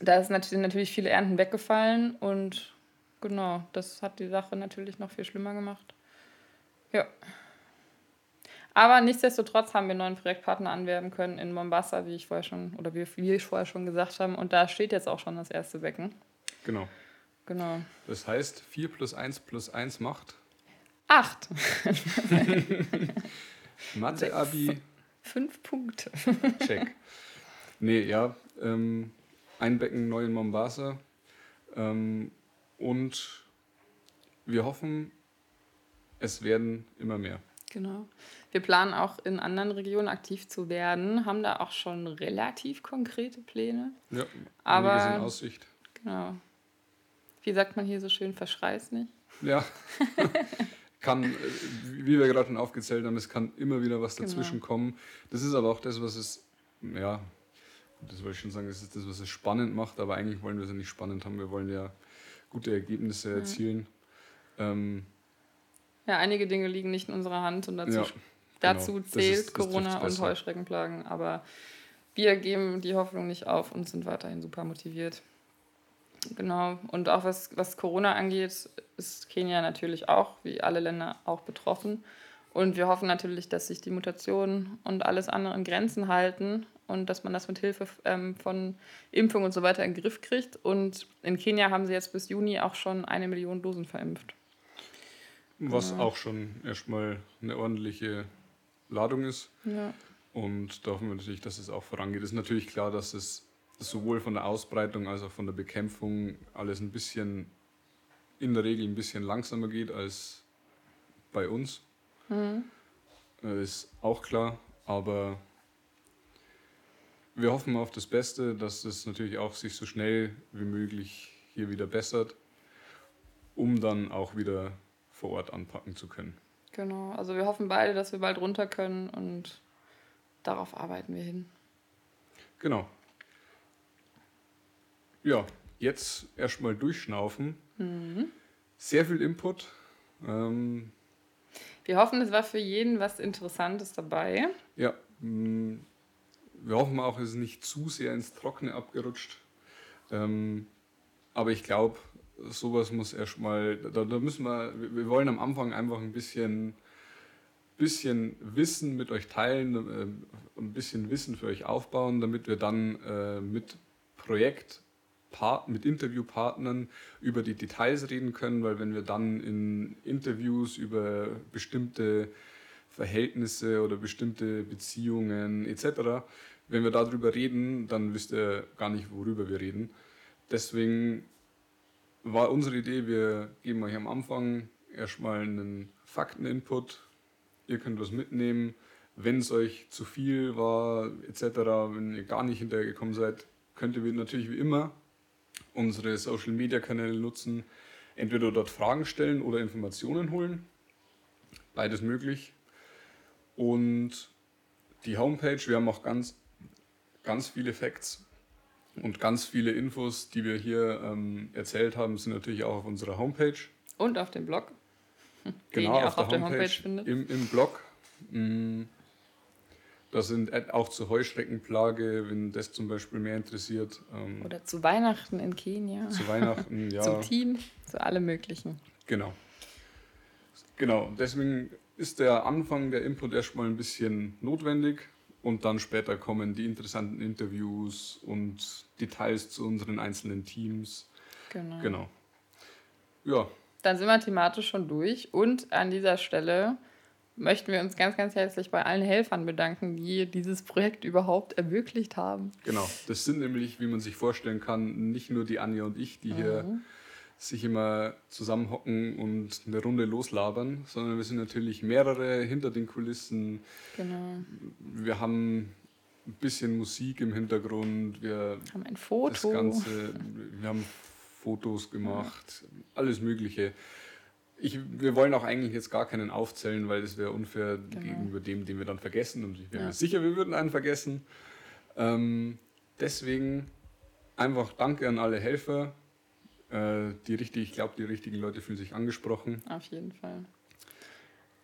da 0.00 0.22
sind 0.22 0.62
natürlich 0.62 0.90
viele 0.90 1.10
Ernten 1.10 1.36
weggefallen 1.36 2.16
und 2.16 2.74
genau, 3.20 3.62
das 3.74 4.00
hat 4.00 4.18
die 4.20 4.28
Sache 4.28 4.56
natürlich 4.56 4.98
noch 4.98 5.10
viel 5.10 5.26
schlimmer 5.26 5.52
gemacht. 5.52 5.94
Ja. 6.92 7.04
Aber 8.76 9.00
nichtsdestotrotz 9.00 9.72
haben 9.72 9.86
wir 9.86 9.92
einen 9.92 10.00
neuen 10.00 10.16
Projektpartner 10.16 10.68
anwerben 10.68 11.10
können 11.10 11.38
in 11.38 11.54
Mombasa, 11.54 12.04
wie 12.04 12.14
ich 12.14 12.26
vorher 12.26 12.42
schon, 12.42 12.74
oder 12.74 12.92
wie 12.92 13.06
wir 13.16 13.40
vorher 13.40 13.64
schon 13.64 13.86
gesagt 13.86 14.20
haben. 14.20 14.34
Und 14.34 14.52
da 14.52 14.68
steht 14.68 14.92
jetzt 14.92 15.08
auch 15.08 15.18
schon 15.18 15.36
das 15.36 15.50
erste 15.50 15.78
Becken. 15.78 16.14
Genau. 16.66 16.86
Genau. 17.46 17.80
Das 18.06 18.28
heißt, 18.28 18.60
4 18.60 18.88
plus 18.88 19.14
1 19.14 19.40
plus 19.40 19.70
1 19.70 20.00
macht? 20.00 20.34
8. 21.08 21.48
Mathe-Abi. 23.94 24.78
Fünf 25.22 25.62
Punkte. 25.62 26.12
Check. 26.66 26.94
Nee, 27.80 28.00
ja. 28.00 28.36
Ähm, 28.60 29.10
ein 29.58 29.78
Becken 29.78 30.10
neu 30.10 30.26
in 30.26 30.34
Mombasa. 30.34 30.98
Ähm, 31.76 32.30
und 32.76 33.42
wir 34.44 34.66
hoffen, 34.66 35.12
es 36.18 36.42
werden 36.42 36.86
immer 36.98 37.16
mehr. 37.16 37.40
Genau. 37.76 38.08
Wir 38.52 38.62
planen 38.62 38.94
auch 38.94 39.18
in 39.26 39.38
anderen 39.38 39.70
Regionen 39.70 40.08
aktiv 40.08 40.48
zu 40.48 40.70
werden, 40.70 41.26
haben 41.26 41.42
da 41.42 41.56
auch 41.56 41.72
schon 41.72 42.06
relativ 42.06 42.82
konkrete 42.82 43.42
Pläne. 43.42 43.92
Ja, 44.10 44.24
aber 44.64 45.14
in 45.14 45.20
Aussicht. 45.20 45.66
Genau. 45.92 46.34
Wie 47.42 47.52
sagt 47.52 47.76
man 47.76 47.84
hier 47.84 48.00
so 48.00 48.08
schön, 48.08 48.32
verschreiß 48.32 48.92
nicht. 48.92 49.10
Ja. 49.42 49.62
kann, 51.02 51.24
äh, 51.24 51.36
wie 51.82 52.18
wir 52.18 52.26
gerade 52.28 52.46
schon 52.46 52.56
aufgezählt 52.56 53.04
haben, 53.04 53.18
es 53.18 53.28
kann 53.28 53.52
immer 53.58 53.82
wieder 53.82 54.00
was 54.00 54.16
genau. 54.16 54.30
dazwischen 54.30 54.52
genau. 54.52 54.66
kommen. 54.66 54.98
Das 55.28 55.42
ist 55.42 55.52
aber 55.52 55.68
auch 55.68 55.80
das, 55.80 56.00
was 56.00 56.16
es, 56.16 56.42
ja, 56.80 57.20
das 58.08 58.22
wollte 58.22 58.36
ich 58.36 58.40
schon 58.40 58.52
sagen, 58.52 58.68
das 58.68 58.80
ist 58.80 58.96
das, 58.96 59.06
was 59.06 59.20
es 59.20 59.28
spannend 59.28 59.76
macht, 59.76 60.00
aber 60.00 60.14
eigentlich 60.14 60.40
wollen 60.40 60.56
wir 60.56 60.64
es 60.64 60.70
ja 60.70 60.76
nicht 60.76 60.88
spannend 60.88 61.26
haben. 61.26 61.38
Wir 61.38 61.50
wollen 61.50 61.68
ja 61.68 61.92
gute 62.48 62.72
Ergebnisse 62.72 63.34
erzielen. 63.34 63.86
Ja. 64.56 64.72
Ähm, 64.72 65.04
ja, 66.06 66.18
einige 66.18 66.46
Dinge 66.46 66.68
liegen 66.68 66.90
nicht 66.90 67.08
in 67.08 67.14
unserer 67.14 67.42
Hand 67.42 67.68
und 67.68 67.76
dazu, 67.76 68.00
ja, 68.00 68.06
dazu 68.60 68.94
genau. 68.94 69.06
zählt 69.06 69.38
ist, 69.38 69.54
Corona 69.54 69.98
und 69.98 70.20
Heuschreckenplagen. 70.20 71.06
Aber 71.06 71.42
wir 72.14 72.36
geben 72.36 72.80
die 72.80 72.94
Hoffnung 72.94 73.26
nicht 73.26 73.46
auf 73.46 73.72
und 73.72 73.88
sind 73.88 74.06
weiterhin 74.06 74.40
super 74.40 74.64
motiviert. 74.64 75.22
Genau. 76.34 76.78
Und 76.88 77.08
auch 77.08 77.24
was, 77.24 77.50
was 77.56 77.76
Corona 77.76 78.14
angeht, 78.14 78.68
ist 78.96 79.28
Kenia 79.28 79.62
natürlich 79.62 80.08
auch, 80.08 80.36
wie 80.42 80.60
alle 80.60 80.80
Länder, 80.80 81.16
auch 81.24 81.42
betroffen. 81.42 82.04
Und 82.52 82.76
wir 82.76 82.88
hoffen 82.88 83.06
natürlich, 83.06 83.48
dass 83.48 83.66
sich 83.66 83.82
die 83.82 83.90
Mutationen 83.90 84.78
und 84.82 85.04
alles 85.04 85.28
andere 85.28 85.54
in 85.54 85.64
Grenzen 85.64 86.08
halten 86.08 86.66
und 86.86 87.10
dass 87.10 87.22
man 87.22 87.32
das 87.32 87.48
mit 87.48 87.58
Hilfe 87.58 87.86
ähm, 88.04 88.34
von 88.34 88.76
Impfung 89.10 89.44
und 89.44 89.52
so 89.52 89.62
weiter 89.62 89.84
in 89.84 89.92
den 89.92 90.02
Griff 90.02 90.22
kriegt. 90.22 90.56
Und 90.64 91.06
in 91.22 91.36
Kenia 91.36 91.70
haben 91.70 91.86
sie 91.86 91.92
jetzt 91.92 92.12
bis 92.12 92.28
Juni 92.28 92.58
auch 92.60 92.74
schon 92.74 93.04
eine 93.04 93.28
Million 93.28 93.60
Dosen 93.60 93.84
verimpft. 93.84 94.34
Was 95.58 95.90
ja. 95.90 95.98
auch 95.98 96.16
schon 96.16 96.56
erstmal 96.64 97.18
eine 97.40 97.56
ordentliche 97.56 98.26
Ladung 98.88 99.24
ist. 99.24 99.50
Ja. 99.64 99.94
Und 100.32 100.86
da 100.86 100.92
hoffen 100.92 101.08
wir 101.08 101.14
natürlich, 101.14 101.40
dass 101.40 101.58
es 101.58 101.70
auch 101.70 101.82
vorangeht. 101.82 102.22
Es 102.22 102.30
ist 102.30 102.34
natürlich 102.34 102.66
klar, 102.66 102.90
dass 102.90 103.14
es 103.14 103.46
sowohl 103.78 104.20
von 104.20 104.34
der 104.34 104.44
Ausbreitung 104.44 105.08
als 105.08 105.22
auch 105.22 105.30
von 105.30 105.46
der 105.46 105.52
Bekämpfung 105.52 106.36
alles 106.52 106.80
ein 106.80 106.90
bisschen, 106.90 107.50
in 108.38 108.52
der 108.54 108.64
Regel 108.64 108.86
ein 108.86 108.94
bisschen 108.94 109.22
langsamer 109.22 109.68
geht 109.68 109.90
als 109.90 110.42
bei 111.32 111.48
uns. 111.48 111.80
Mhm. 112.28 112.64
Ist 113.42 113.90
auch 114.02 114.22
klar, 114.22 114.58
aber 114.84 115.38
wir 117.34 117.52
hoffen 117.52 117.76
auf 117.76 117.90
das 117.90 118.06
Beste, 118.06 118.54
dass 118.54 118.84
es 118.84 119.06
natürlich 119.06 119.38
auch 119.38 119.54
sich 119.54 119.74
so 119.74 119.86
schnell 119.86 120.34
wie 120.52 120.64
möglich 120.64 121.32
hier 121.54 121.70
wieder 121.70 121.86
bessert, 121.86 122.34
um 123.54 123.80
dann 123.80 124.10
auch 124.10 124.36
wieder 124.36 124.72
vor 125.16 125.30
Ort 125.30 125.52
anpacken 125.52 125.96
zu 125.96 126.08
können. 126.08 126.36
Genau, 126.72 127.12
also 127.12 127.34
wir 127.34 127.46
hoffen 127.46 127.68
beide, 127.68 127.94
dass 127.94 128.12
wir 128.12 128.18
bald 128.18 128.38
runter 128.38 128.66
können 128.66 129.08
und 129.08 129.62
darauf 130.42 130.76
arbeiten 130.76 131.14
wir 131.14 131.22
hin. 131.22 131.48
Genau. 132.58 132.88
Ja, 135.22 135.46
jetzt 135.78 136.26
erstmal 136.36 136.74
durchschnaufen. 136.74 137.56
Mhm. 137.78 138.30
Sehr 138.76 139.06
viel 139.06 139.22
Input. 139.22 139.68
Ähm, 140.26 140.92
wir 141.84 141.96
hoffen, 141.96 142.20
es 142.20 142.30
war 142.30 142.42
für 142.42 142.58
jeden 142.58 143.00
was 143.00 143.18
Interessantes 143.18 143.92
dabei. 143.92 144.48
Ja, 144.76 144.94
mm, 145.20 145.76
wir 146.52 146.76
hoffen 146.76 147.00
auch, 147.00 147.18
es 147.18 147.30
ist 147.30 147.36
nicht 147.36 147.64
zu 147.64 147.88
sehr 147.88 148.12
ins 148.12 148.34
Trockene 148.34 148.74
abgerutscht. 148.74 149.38
Ähm, 150.10 150.66
aber 151.32 151.52
ich 151.52 151.64
glaube, 151.64 151.98
sowas 152.50 152.92
muss 152.92 153.12
erstmal, 153.12 153.76
da, 153.76 154.04
da 154.04 154.18
müssen 154.18 154.44
wir, 154.44 154.74
wir 154.76 155.08
wollen 155.08 155.28
am 155.28 155.38
Anfang 155.38 155.72
einfach 155.72 155.98
ein 155.98 156.12
bisschen 156.12 156.74
bisschen 157.76 158.36
Wissen 158.40 158.96
mit 158.96 159.10
euch 159.10 159.28
teilen, 159.28 159.74
äh, 159.74 160.60
ein 160.60 160.72
bisschen 160.72 161.10
Wissen 161.10 161.36
für 161.36 161.46
euch 161.46 161.64
aufbauen, 161.64 162.20
damit 162.20 162.48
wir 162.48 162.56
dann 162.56 162.98
äh, 163.02 163.40
mit 163.40 163.76
Projekt 164.16 164.82
mit 165.66 165.84
Interviewpartnern 165.84 166.88
über 167.20 167.42
die 167.42 167.52
Details 167.52 168.08
reden 168.08 168.32
können, 168.32 168.62
weil 168.62 168.78
wenn 168.78 168.94
wir 168.94 169.02
dann 169.02 169.40
in 169.40 169.96
Interviews 170.02 170.78
über 170.78 171.28
bestimmte 171.52 172.28
Verhältnisse 172.88 173.82
oder 173.82 173.96
bestimmte 173.96 174.62
Beziehungen 174.62 175.66
etc., 175.66 176.24
wenn 176.68 176.84
wir 176.84 176.90
darüber 176.90 177.34
reden, 177.34 177.86
dann 177.86 178.14
wisst 178.14 178.32
ihr 178.32 178.66
gar 178.78 178.88
nicht, 178.88 179.10
worüber 179.10 179.50
wir 179.50 179.60
reden. 179.60 179.90
Deswegen 180.50 181.24
war 182.32 182.50
unsere 182.50 182.76
Idee, 182.76 183.06
wir 183.06 183.54
geben 183.62 183.84
euch 183.84 183.94
am 183.94 184.08
Anfang 184.08 184.68
erstmal 184.92 185.42
einen 185.42 185.92
Fakteninput. 186.04 187.08
Ihr 187.68 187.78
könnt 187.78 188.00
was 188.00 188.10
mitnehmen. 188.10 188.74
Wenn 189.14 189.38
es 189.38 189.52
euch 189.52 189.86
zu 189.90 190.04
viel 190.04 190.56
war, 190.56 191.12
etc., 191.28 191.42
wenn 191.94 192.14
ihr 192.14 192.24
gar 192.24 192.42
nicht 192.42 192.58
hinterhergekommen 192.58 193.14
seid, 193.14 193.46
könnt 193.76 193.96
ihr 193.96 194.02
natürlich 194.12 194.50
wie 194.50 194.58
immer 194.58 194.92
unsere 195.72 196.18
Social 196.18 196.52
Media 196.52 196.80
Kanäle 196.80 197.14
nutzen. 197.14 197.64
Entweder 198.16 198.50
dort 198.50 198.70
Fragen 198.70 199.04
stellen 199.04 199.40
oder 199.40 199.60
Informationen 199.60 200.32
holen. 200.32 200.66
Beides 201.74 202.02
möglich. 202.02 202.54
Und 203.54 204.30
die 205.04 205.16
Homepage, 205.16 205.60
wir 205.66 205.76
haben 205.76 205.88
auch 205.88 206.02
ganz, 206.02 206.36
ganz 207.22 207.48
viele 207.48 207.72
Facts 207.72 208.25
und 209.02 209.20
ganz 209.20 209.44
viele 209.44 209.72
Infos, 209.72 210.28
die 210.30 210.44
wir 210.44 210.56
hier 210.56 211.00
ähm, 211.04 211.50
erzählt 211.52 211.96
haben, 211.96 212.18
sind 212.18 212.32
natürlich 212.32 212.64
auch 212.64 212.76
auf 212.76 212.84
unserer 212.84 213.18
Homepage. 213.18 213.54
Und 213.98 214.18
auf 214.18 214.30
dem 214.30 214.46
Blog. 214.46 214.72
Genau, 215.70 216.00
auf, 216.00 216.18
auf, 216.18 216.26
der 216.26 216.40
Homepage, 216.40 216.56
Homepage 216.56 216.68
findet. 216.68 217.06
Im, 217.06 217.28
Im 217.28 217.46
Blog. 217.46 217.80
Mm, 218.30 218.82
das 220.10 220.26
sind 220.26 220.52
auch 220.72 220.88
zur 220.88 221.08
Heuschreckenplage, 221.08 222.26
wenn 222.28 222.50
das 222.50 222.72
zum 222.72 222.88
Beispiel 222.88 223.20
mehr 223.20 223.36
interessiert. 223.36 224.00
Ähm, 224.12 224.42
Oder 224.44 224.64
zu 224.64 224.82
Weihnachten 224.82 225.38
in 225.38 225.54
Kenia. 225.54 226.08
Zu 226.08 226.26
Weihnachten, 226.26 226.90
ja. 226.90 227.02
Zum 227.02 227.20
Team, 227.20 227.58
zu 227.84 228.00
allem 228.00 228.24
Möglichen. 228.24 228.80
Genau. 229.06 229.32
Genau, 230.76 231.12
deswegen 231.18 231.70
ist 231.96 232.18
der 232.18 232.44
Anfang 232.44 232.90
der 232.90 233.04
Input 233.04 233.32
erstmal 233.32 233.66
ein 233.66 233.76
bisschen 233.76 234.36
notwendig 234.40 235.08
und 235.46 235.64
dann 235.64 235.78
später 235.78 236.16
kommen 236.16 236.56
die 236.56 236.64
interessanten 236.64 237.22
Interviews 237.22 238.18
und 238.22 238.84
Details 239.00 239.48
zu 239.48 239.64
unseren 239.64 240.00
einzelnen 240.00 240.44
Teams. 240.44 241.08
Genau. 241.50 241.78
Genau. 241.80 242.08
Ja. 243.24 243.46
Dann 243.82 243.96
sind 243.96 244.08
wir 244.08 244.18
thematisch 244.18 244.68
schon 244.68 244.88
durch 244.88 245.32
und 245.32 245.72
an 245.72 245.92
dieser 245.92 246.16
Stelle 246.16 246.78
möchten 247.36 247.70
wir 247.70 247.80
uns 247.80 247.94
ganz, 247.94 248.16
ganz 248.16 248.34
herzlich 248.34 248.72
bei 248.72 248.84
allen 248.84 249.02
Helfern 249.02 249.46
bedanken, 249.46 249.96
die 249.96 250.26
dieses 250.26 250.62
Projekt 250.62 251.04
überhaupt 251.04 251.52
ermöglicht 251.52 252.16
haben. 252.16 252.50
Genau, 252.64 252.90
das 253.06 253.24
sind 253.24 253.38
nämlich, 253.38 253.78
wie 253.78 253.86
man 253.86 254.00
sich 254.00 254.16
vorstellen 254.16 254.58
kann, 254.58 255.12
nicht 255.12 255.30
nur 255.30 255.44
die 255.44 255.60
Anja 255.60 255.84
und 255.84 255.96
ich, 255.96 256.18
die 256.18 256.32
mhm. 256.32 256.36
hier 256.36 256.80
sich 257.38 257.64
immer 257.64 258.14
zusammenhocken 258.28 259.18
und 259.18 259.62
eine 259.66 259.82
Runde 259.82 260.04
loslabern, 260.04 260.84
sondern 260.86 261.16
wir 261.18 261.24
sind 261.24 261.36
natürlich 261.36 261.82
mehrere 261.82 262.42
hinter 262.42 262.70
den 262.70 262.86
Kulissen. 262.86 263.60
Genau. 263.96 264.38
Wir 264.78 265.20
haben 265.20 265.68
ein 266.26 266.32
bisschen 266.40 266.78
Musik 266.78 267.20
im 267.20 267.34
Hintergrund, 267.34 268.22
wir 268.22 268.58
haben 268.72 268.82
ein 268.84 268.96
Foto. 268.96 269.32
Das 269.32 269.52
Ganze, 269.52 270.14
wir 270.58 270.68
haben 270.68 270.84
Fotos 271.42 271.90
gemacht, 271.90 272.64
ja. 272.64 272.68
alles 272.94 273.20
Mögliche. 273.20 273.72
Ich, 274.58 274.80
wir 274.98 275.14
wollen 275.14 275.34
auch 275.34 275.44
eigentlich 275.44 275.74
jetzt 275.74 275.90
gar 275.90 276.06
keinen 276.06 276.30
aufzählen, 276.30 276.88
weil 276.88 277.02
das 277.02 277.18
wäre 277.18 277.30
unfair 277.30 277.76
genau. 277.76 278.02
gegenüber 278.02 278.40
dem, 278.40 278.64
den 278.64 278.78
wir 278.78 278.86
dann 278.86 278.98
vergessen. 278.98 279.44
Und 279.44 279.58
ich 279.58 279.68
bin 279.68 279.80
ja. 279.80 279.86
mir 279.86 279.92
sicher, 279.92 280.22
wir 280.22 280.34
würden 280.34 280.54
einen 280.54 280.70
vergessen. 280.70 281.26
Ähm, 281.96 282.58
deswegen 282.98 283.70
einfach 284.36 284.72
Danke 284.72 285.08
an 285.08 285.18
alle 285.18 285.38
Helfer, 285.38 285.94
äh, 286.70 287.14
die 287.26 287.34
richtig, 287.34 287.62
ich 287.62 287.72
glaube, 287.72 287.94
die 287.96 288.04
richtigen 288.04 288.36
Leute 288.36 288.60
fühlen 288.60 288.78
sich 288.78 288.94
angesprochen. 288.94 289.62
Auf 289.68 289.84
jeden 289.86 290.12
Fall. 290.12 290.44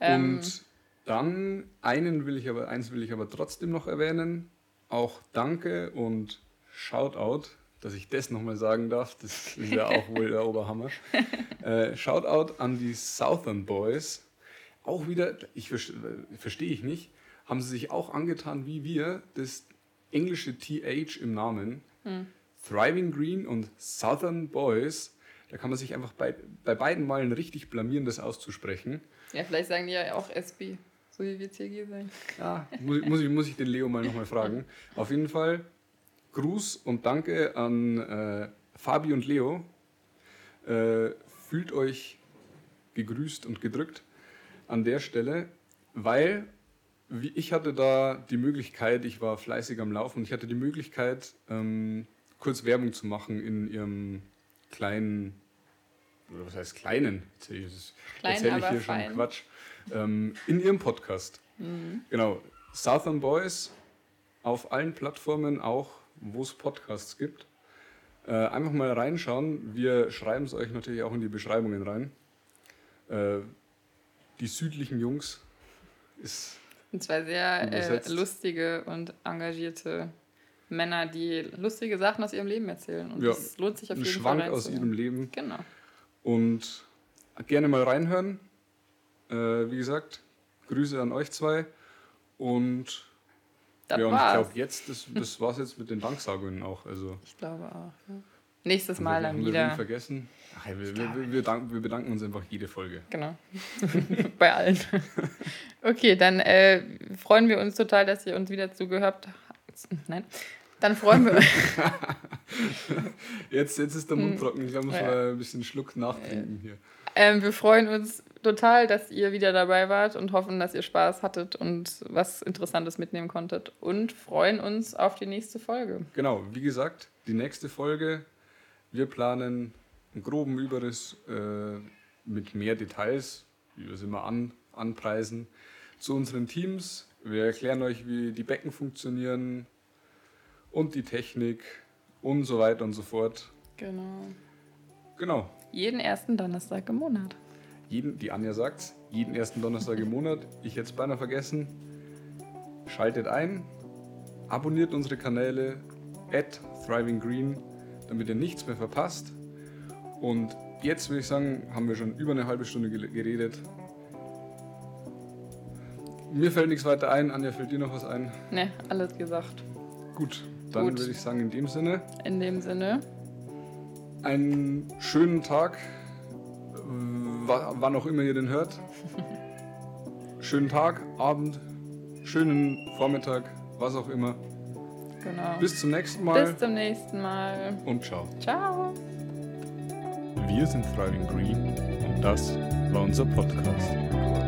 Ähm, 0.00 0.36
Und 0.36 0.64
dann 1.04 1.64
einen 1.80 2.26
will 2.26 2.36
ich 2.36 2.48
aber, 2.48 2.68
eins 2.68 2.92
will 2.92 3.02
ich 3.02 3.12
aber 3.12 3.28
trotzdem 3.28 3.70
noch 3.70 3.86
erwähnen. 3.86 4.50
Auch 4.88 5.20
Danke 5.32 5.90
und 5.92 6.40
Shoutout, 6.70 7.48
dass 7.80 7.94
ich 7.94 8.08
das 8.08 8.30
nochmal 8.30 8.56
sagen 8.56 8.90
darf. 8.90 9.16
Das 9.16 9.56
ist 9.56 9.72
ja 9.72 9.86
auch 9.86 10.08
wohl 10.10 10.28
der 10.30 10.46
Oberhammer. 10.46 10.90
Äh, 11.62 11.96
Shoutout 11.96 12.54
an 12.58 12.80
die 12.80 12.92
Southern 12.92 13.66
Boys. 13.66 14.26
Auch 14.82 15.06
wieder, 15.06 15.36
ich 15.54 15.68
verstehe 15.68 16.72
ich 16.72 16.82
nicht, 16.82 17.12
haben 17.44 17.62
sie 17.62 17.68
sich 17.68 17.92
auch 17.92 18.12
angetan 18.12 18.66
wie 18.66 18.82
wir, 18.82 19.22
das 19.34 19.64
englische 20.10 20.58
TH 20.58 21.18
im 21.20 21.34
Namen. 21.34 21.82
Hm. 22.02 22.26
Thriving 22.66 23.10
Green 23.10 23.46
und 23.46 23.68
Southern 23.78 24.48
Boys, 24.48 25.16
da 25.50 25.56
kann 25.56 25.70
man 25.70 25.78
sich 25.78 25.94
einfach 25.94 26.12
bei, 26.12 26.34
bei 26.64 26.74
beiden 26.74 27.06
Malen 27.06 27.32
richtig 27.32 27.70
blamieren, 27.70 28.04
das 28.04 28.18
auszusprechen. 28.18 29.00
Ja, 29.32 29.44
vielleicht 29.44 29.68
sagen 29.68 29.86
die 29.86 29.92
ja 29.92 30.14
auch 30.14 30.30
SB, 30.30 30.76
so 31.10 31.24
wie 31.24 31.38
wir 31.38 31.50
CG 31.50 31.84
sagen. 31.84 32.10
Ja, 32.38 32.66
muss, 32.80 33.02
muss, 33.02 33.20
ich, 33.20 33.28
muss 33.28 33.48
ich 33.48 33.56
den 33.56 33.66
Leo 33.66 33.88
mal 33.88 34.02
nochmal 34.04 34.26
fragen. 34.26 34.64
Auf 34.96 35.10
jeden 35.10 35.28
Fall 35.28 35.64
Gruß 36.32 36.76
und 36.76 37.04
Danke 37.04 37.56
an 37.56 37.98
äh, 37.98 38.48
Fabi 38.76 39.12
und 39.12 39.26
Leo. 39.26 39.64
Äh, 40.66 41.10
fühlt 41.48 41.72
euch 41.72 42.18
gegrüßt 42.94 43.46
und 43.46 43.60
gedrückt 43.60 44.02
an 44.68 44.84
der 44.84 45.00
Stelle, 45.00 45.48
weil 45.92 46.46
ich 47.34 47.52
hatte 47.52 47.74
da 47.74 48.24
die 48.30 48.38
Möglichkeit, 48.38 49.04
ich 49.04 49.20
war 49.20 49.36
fleißig 49.36 49.80
am 49.80 49.92
Laufen, 49.92 50.22
ich 50.22 50.32
hatte 50.32 50.46
die 50.46 50.54
Möglichkeit, 50.54 51.34
ähm, 51.50 52.06
kurz 52.42 52.64
Werbung 52.64 52.92
zu 52.92 53.06
machen 53.06 53.40
in 53.40 53.70
ihrem 53.70 54.22
kleinen, 54.72 55.40
oder 56.34 56.44
was 56.44 56.56
heißt 56.56 56.74
kleinen? 56.74 57.22
Erzähle 57.38 57.66
ich, 57.66 57.94
Klein, 58.18 58.34
erzähl 58.34 58.58
ich 58.58 58.68
hier 58.68 58.80
fein. 58.80 59.04
schon 59.06 59.14
Quatsch. 59.14 59.42
Ähm, 59.92 60.34
in 60.48 60.60
ihrem 60.60 60.80
Podcast. 60.80 61.40
Mhm. 61.58 62.00
Genau. 62.10 62.42
Southern 62.72 63.20
Boys 63.20 63.70
auf 64.42 64.72
allen 64.72 64.92
Plattformen, 64.92 65.60
auch 65.60 65.90
wo 66.16 66.42
es 66.42 66.52
Podcasts 66.52 67.16
gibt. 67.16 67.46
Äh, 68.26 68.32
einfach 68.32 68.72
mal 68.72 68.90
reinschauen. 68.92 69.76
Wir 69.76 70.10
schreiben 70.10 70.44
es 70.44 70.54
euch 70.54 70.72
natürlich 70.72 71.02
auch 71.04 71.14
in 71.14 71.20
die 71.20 71.28
Beschreibungen 71.28 71.82
rein. 71.82 72.10
Äh, 73.08 73.38
die 74.40 74.48
südlichen 74.48 74.98
Jungs 74.98 75.40
ist. 76.20 76.58
Und 76.90 77.04
zwei 77.04 77.22
sehr 77.22 77.72
äh, 77.72 78.08
lustige 78.08 78.82
und 78.84 79.14
engagierte 79.22 80.10
Männer, 80.72 81.06
die 81.06 81.42
lustige 81.56 81.98
Sachen 81.98 82.24
aus 82.24 82.32
ihrem 82.32 82.46
Leben 82.46 82.68
erzählen. 82.68 83.10
Und 83.12 83.22
ja, 83.22 83.28
das 83.28 83.58
lohnt 83.58 83.78
sich 83.78 83.92
auf 83.92 83.98
jeden 83.98 84.08
Schwank 84.08 84.40
Fall. 84.40 84.48
Schwank 84.48 84.58
aus 84.58 84.68
ihrem 84.68 84.92
Leben. 84.92 85.30
Genau. 85.32 85.58
Und 86.22 86.84
gerne 87.46 87.68
mal 87.68 87.82
reinhören. 87.82 88.40
Äh, 89.30 89.34
wie 89.70 89.76
gesagt, 89.76 90.22
Grüße 90.68 91.00
an 91.00 91.12
euch 91.12 91.30
zwei. 91.30 91.66
Und 92.38 93.06
das 93.88 93.98
ja, 93.98 94.06
und 94.06 94.14
ich 94.14 94.32
glaube, 94.32 94.50
jetzt, 94.54 94.88
das, 94.88 95.06
das 95.14 95.40
war 95.40 95.50
es 95.50 95.58
jetzt 95.58 95.78
mit 95.78 95.90
den 95.90 96.00
Danksagungen 96.00 96.62
auch. 96.62 96.86
Also, 96.86 97.18
ich 97.24 97.36
glaube 97.36 97.64
auch. 97.64 97.92
Ja. 98.08 98.22
Nächstes 98.64 99.00
Mal 99.00 99.22
dann 99.22 99.44
wieder. 99.44 99.70
Wir 99.70 99.74
vergessen. 99.74 100.28
Ach, 100.56 100.66
wir, 100.66 100.78
wir, 100.78 100.96
wir, 100.96 101.32
wir, 101.32 101.42
danken, 101.42 101.72
wir, 101.72 101.80
bedanken 101.80 102.12
uns 102.12 102.22
einfach 102.22 102.44
jede 102.48 102.68
Folge. 102.68 103.02
Genau. 103.10 103.36
Bei 104.38 104.54
allen. 104.54 104.78
okay, 105.82 106.14
dann 106.14 106.38
äh, 106.38 106.82
freuen 107.16 107.48
wir 107.48 107.58
uns 107.58 107.74
total, 107.74 108.06
dass 108.06 108.24
ihr 108.24 108.36
uns 108.36 108.50
wieder 108.50 108.72
zugehört 108.72 109.26
habt. 109.26 109.28
Nein. 110.06 110.24
Dann 110.82 110.96
freuen 110.96 111.24
wir 111.24 111.36
uns. 111.36 111.46
jetzt, 113.50 113.78
jetzt 113.78 113.94
ist 113.94 114.10
der 114.10 114.16
Mund 114.16 114.32
hm. 114.32 114.38
trocken. 114.38 114.68
Ich 114.68 114.74
muss 114.74 114.94
ja. 114.94 115.02
mal 115.02 115.30
ein 115.30 115.38
bisschen 115.38 115.62
Schluck 115.62 115.96
nachtrinken 115.96 116.58
hier. 116.60 116.76
Ähm, 117.14 117.42
wir 117.42 117.52
freuen 117.52 117.88
uns 117.88 118.22
total, 118.42 118.86
dass 118.86 119.10
ihr 119.10 119.32
wieder 119.32 119.52
dabei 119.52 119.88
wart 119.88 120.16
und 120.16 120.32
hoffen, 120.32 120.58
dass 120.58 120.74
ihr 120.74 120.82
Spaß 120.82 121.22
hattet 121.22 121.54
und 121.54 122.04
was 122.08 122.42
Interessantes 122.42 122.98
mitnehmen 122.98 123.28
konntet 123.28 123.72
und 123.80 124.12
freuen 124.12 124.58
uns 124.58 124.94
auf 124.94 125.14
die 125.14 125.26
nächste 125.26 125.58
Folge. 125.58 126.00
Genau, 126.14 126.42
wie 126.50 126.62
gesagt, 126.62 127.08
die 127.26 127.34
nächste 127.34 127.68
Folge. 127.68 128.24
Wir 128.90 129.06
planen 129.06 129.72
einen 130.14 130.24
groben 130.24 130.58
Überriss 130.58 131.16
äh, 131.28 131.78
mit 132.24 132.54
mehr 132.54 132.74
Details, 132.74 133.44
wie 133.76 133.86
wir 133.86 133.94
es 133.94 134.02
immer 134.02 134.24
an, 134.24 134.52
anpreisen, 134.72 135.46
zu 135.98 136.16
unseren 136.16 136.48
Teams. 136.48 137.06
Wir 137.22 137.44
erklären 137.44 137.82
euch, 137.82 138.06
wie 138.06 138.32
die 138.32 138.42
Becken 138.42 138.72
funktionieren, 138.72 139.66
und 140.72 140.94
die 140.94 141.02
Technik 141.02 141.62
und 142.22 142.44
so 142.44 142.58
weiter 142.58 142.84
und 142.84 142.94
so 142.94 143.02
fort. 143.02 143.50
Genau. 143.76 144.26
Genau. 145.18 145.48
Jeden 145.70 146.00
ersten 146.00 146.36
Donnerstag 146.36 146.88
im 146.88 146.96
Monat. 146.96 147.36
Jeden, 147.88 148.18
die 148.18 148.32
Anja 148.32 148.54
sagt 148.54 148.94
jeden 149.10 149.34
ersten 149.34 149.60
Donnerstag 149.60 149.98
im 149.98 150.10
Monat. 150.10 150.46
Ich 150.62 150.72
hätte 150.72 150.86
es 150.86 150.92
beinahe 150.92 151.18
vergessen. 151.18 151.68
Schaltet 152.86 153.28
ein, 153.28 153.62
abonniert 154.48 154.94
unsere 154.94 155.16
Kanäle 155.16 155.76
at 156.32 156.60
Thriving 156.86 157.20
Green, 157.20 157.58
damit 158.08 158.28
ihr 158.28 158.34
nichts 158.34 158.66
mehr 158.66 158.76
verpasst. 158.76 159.32
Und 160.20 160.56
jetzt 160.82 161.10
würde 161.10 161.20
ich 161.20 161.26
sagen, 161.26 161.62
haben 161.74 161.88
wir 161.88 161.96
schon 161.96 162.16
über 162.16 162.32
eine 162.32 162.46
halbe 162.46 162.64
Stunde 162.64 162.90
geredet. 162.90 163.58
Mir 166.32 166.50
fällt 166.50 166.68
nichts 166.68 166.84
weiter 166.86 167.10
ein. 167.12 167.30
Anja, 167.30 167.52
fällt 167.52 167.70
dir 167.70 167.78
noch 167.78 167.92
was 167.92 168.04
ein? 168.04 168.32
Ne, 168.50 168.72
alles 168.88 169.16
gesagt. 169.18 169.62
Gut, 170.14 170.42
dann 170.72 170.84
Gut. 170.90 170.98
würde 170.98 171.10
ich 171.12 171.20
sagen, 171.20 171.40
in 171.40 171.50
dem 171.50 171.66
Sinne, 171.68 172.02
In 172.24 172.40
dem 172.40 172.60
Sinne, 172.60 173.00
einen 174.22 174.88
schönen 175.00 175.42
Tag, 175.42 175.78
wa- 177.46 177.74
wann 177.78 177.96
auch 177.96 178.06
immer 178.06 178.22
ihr 178.22 178.34
den 178.34 178.48
hört. 178.48 178.78
schönen 180.40 180.68
Tag, 180.68 181.00
Abend, 181.18 181.60
schönen 182.24 182.78
Vormittag, 182.96 183.44
was 183.78 183.94
auch 183.96 184.08
immer. 184.08 184.34
genau. 185.22 185.58
Bis 185.60 185.78
zum 185.80 185.90
nächsten 185.90 186.24
Mal 186.24 186.44
Bis 186.46 186.58
zum 186.58 186.74
nächsten 186.74 187.20
Mal. 187.22 187.76
und 187.86 188.02
ciao. 188.04 188.26
Ciao. 188.40 188.92
Wir 190.48 190.66
sind 190.66 190.84
Thriving 190.94 191.26
Green 191.28 191.68
und 192.14 192.22
das 192.22 192.54
war 192.92 193.02
unser 193.02 193.24
Podcast. 193.24 194.41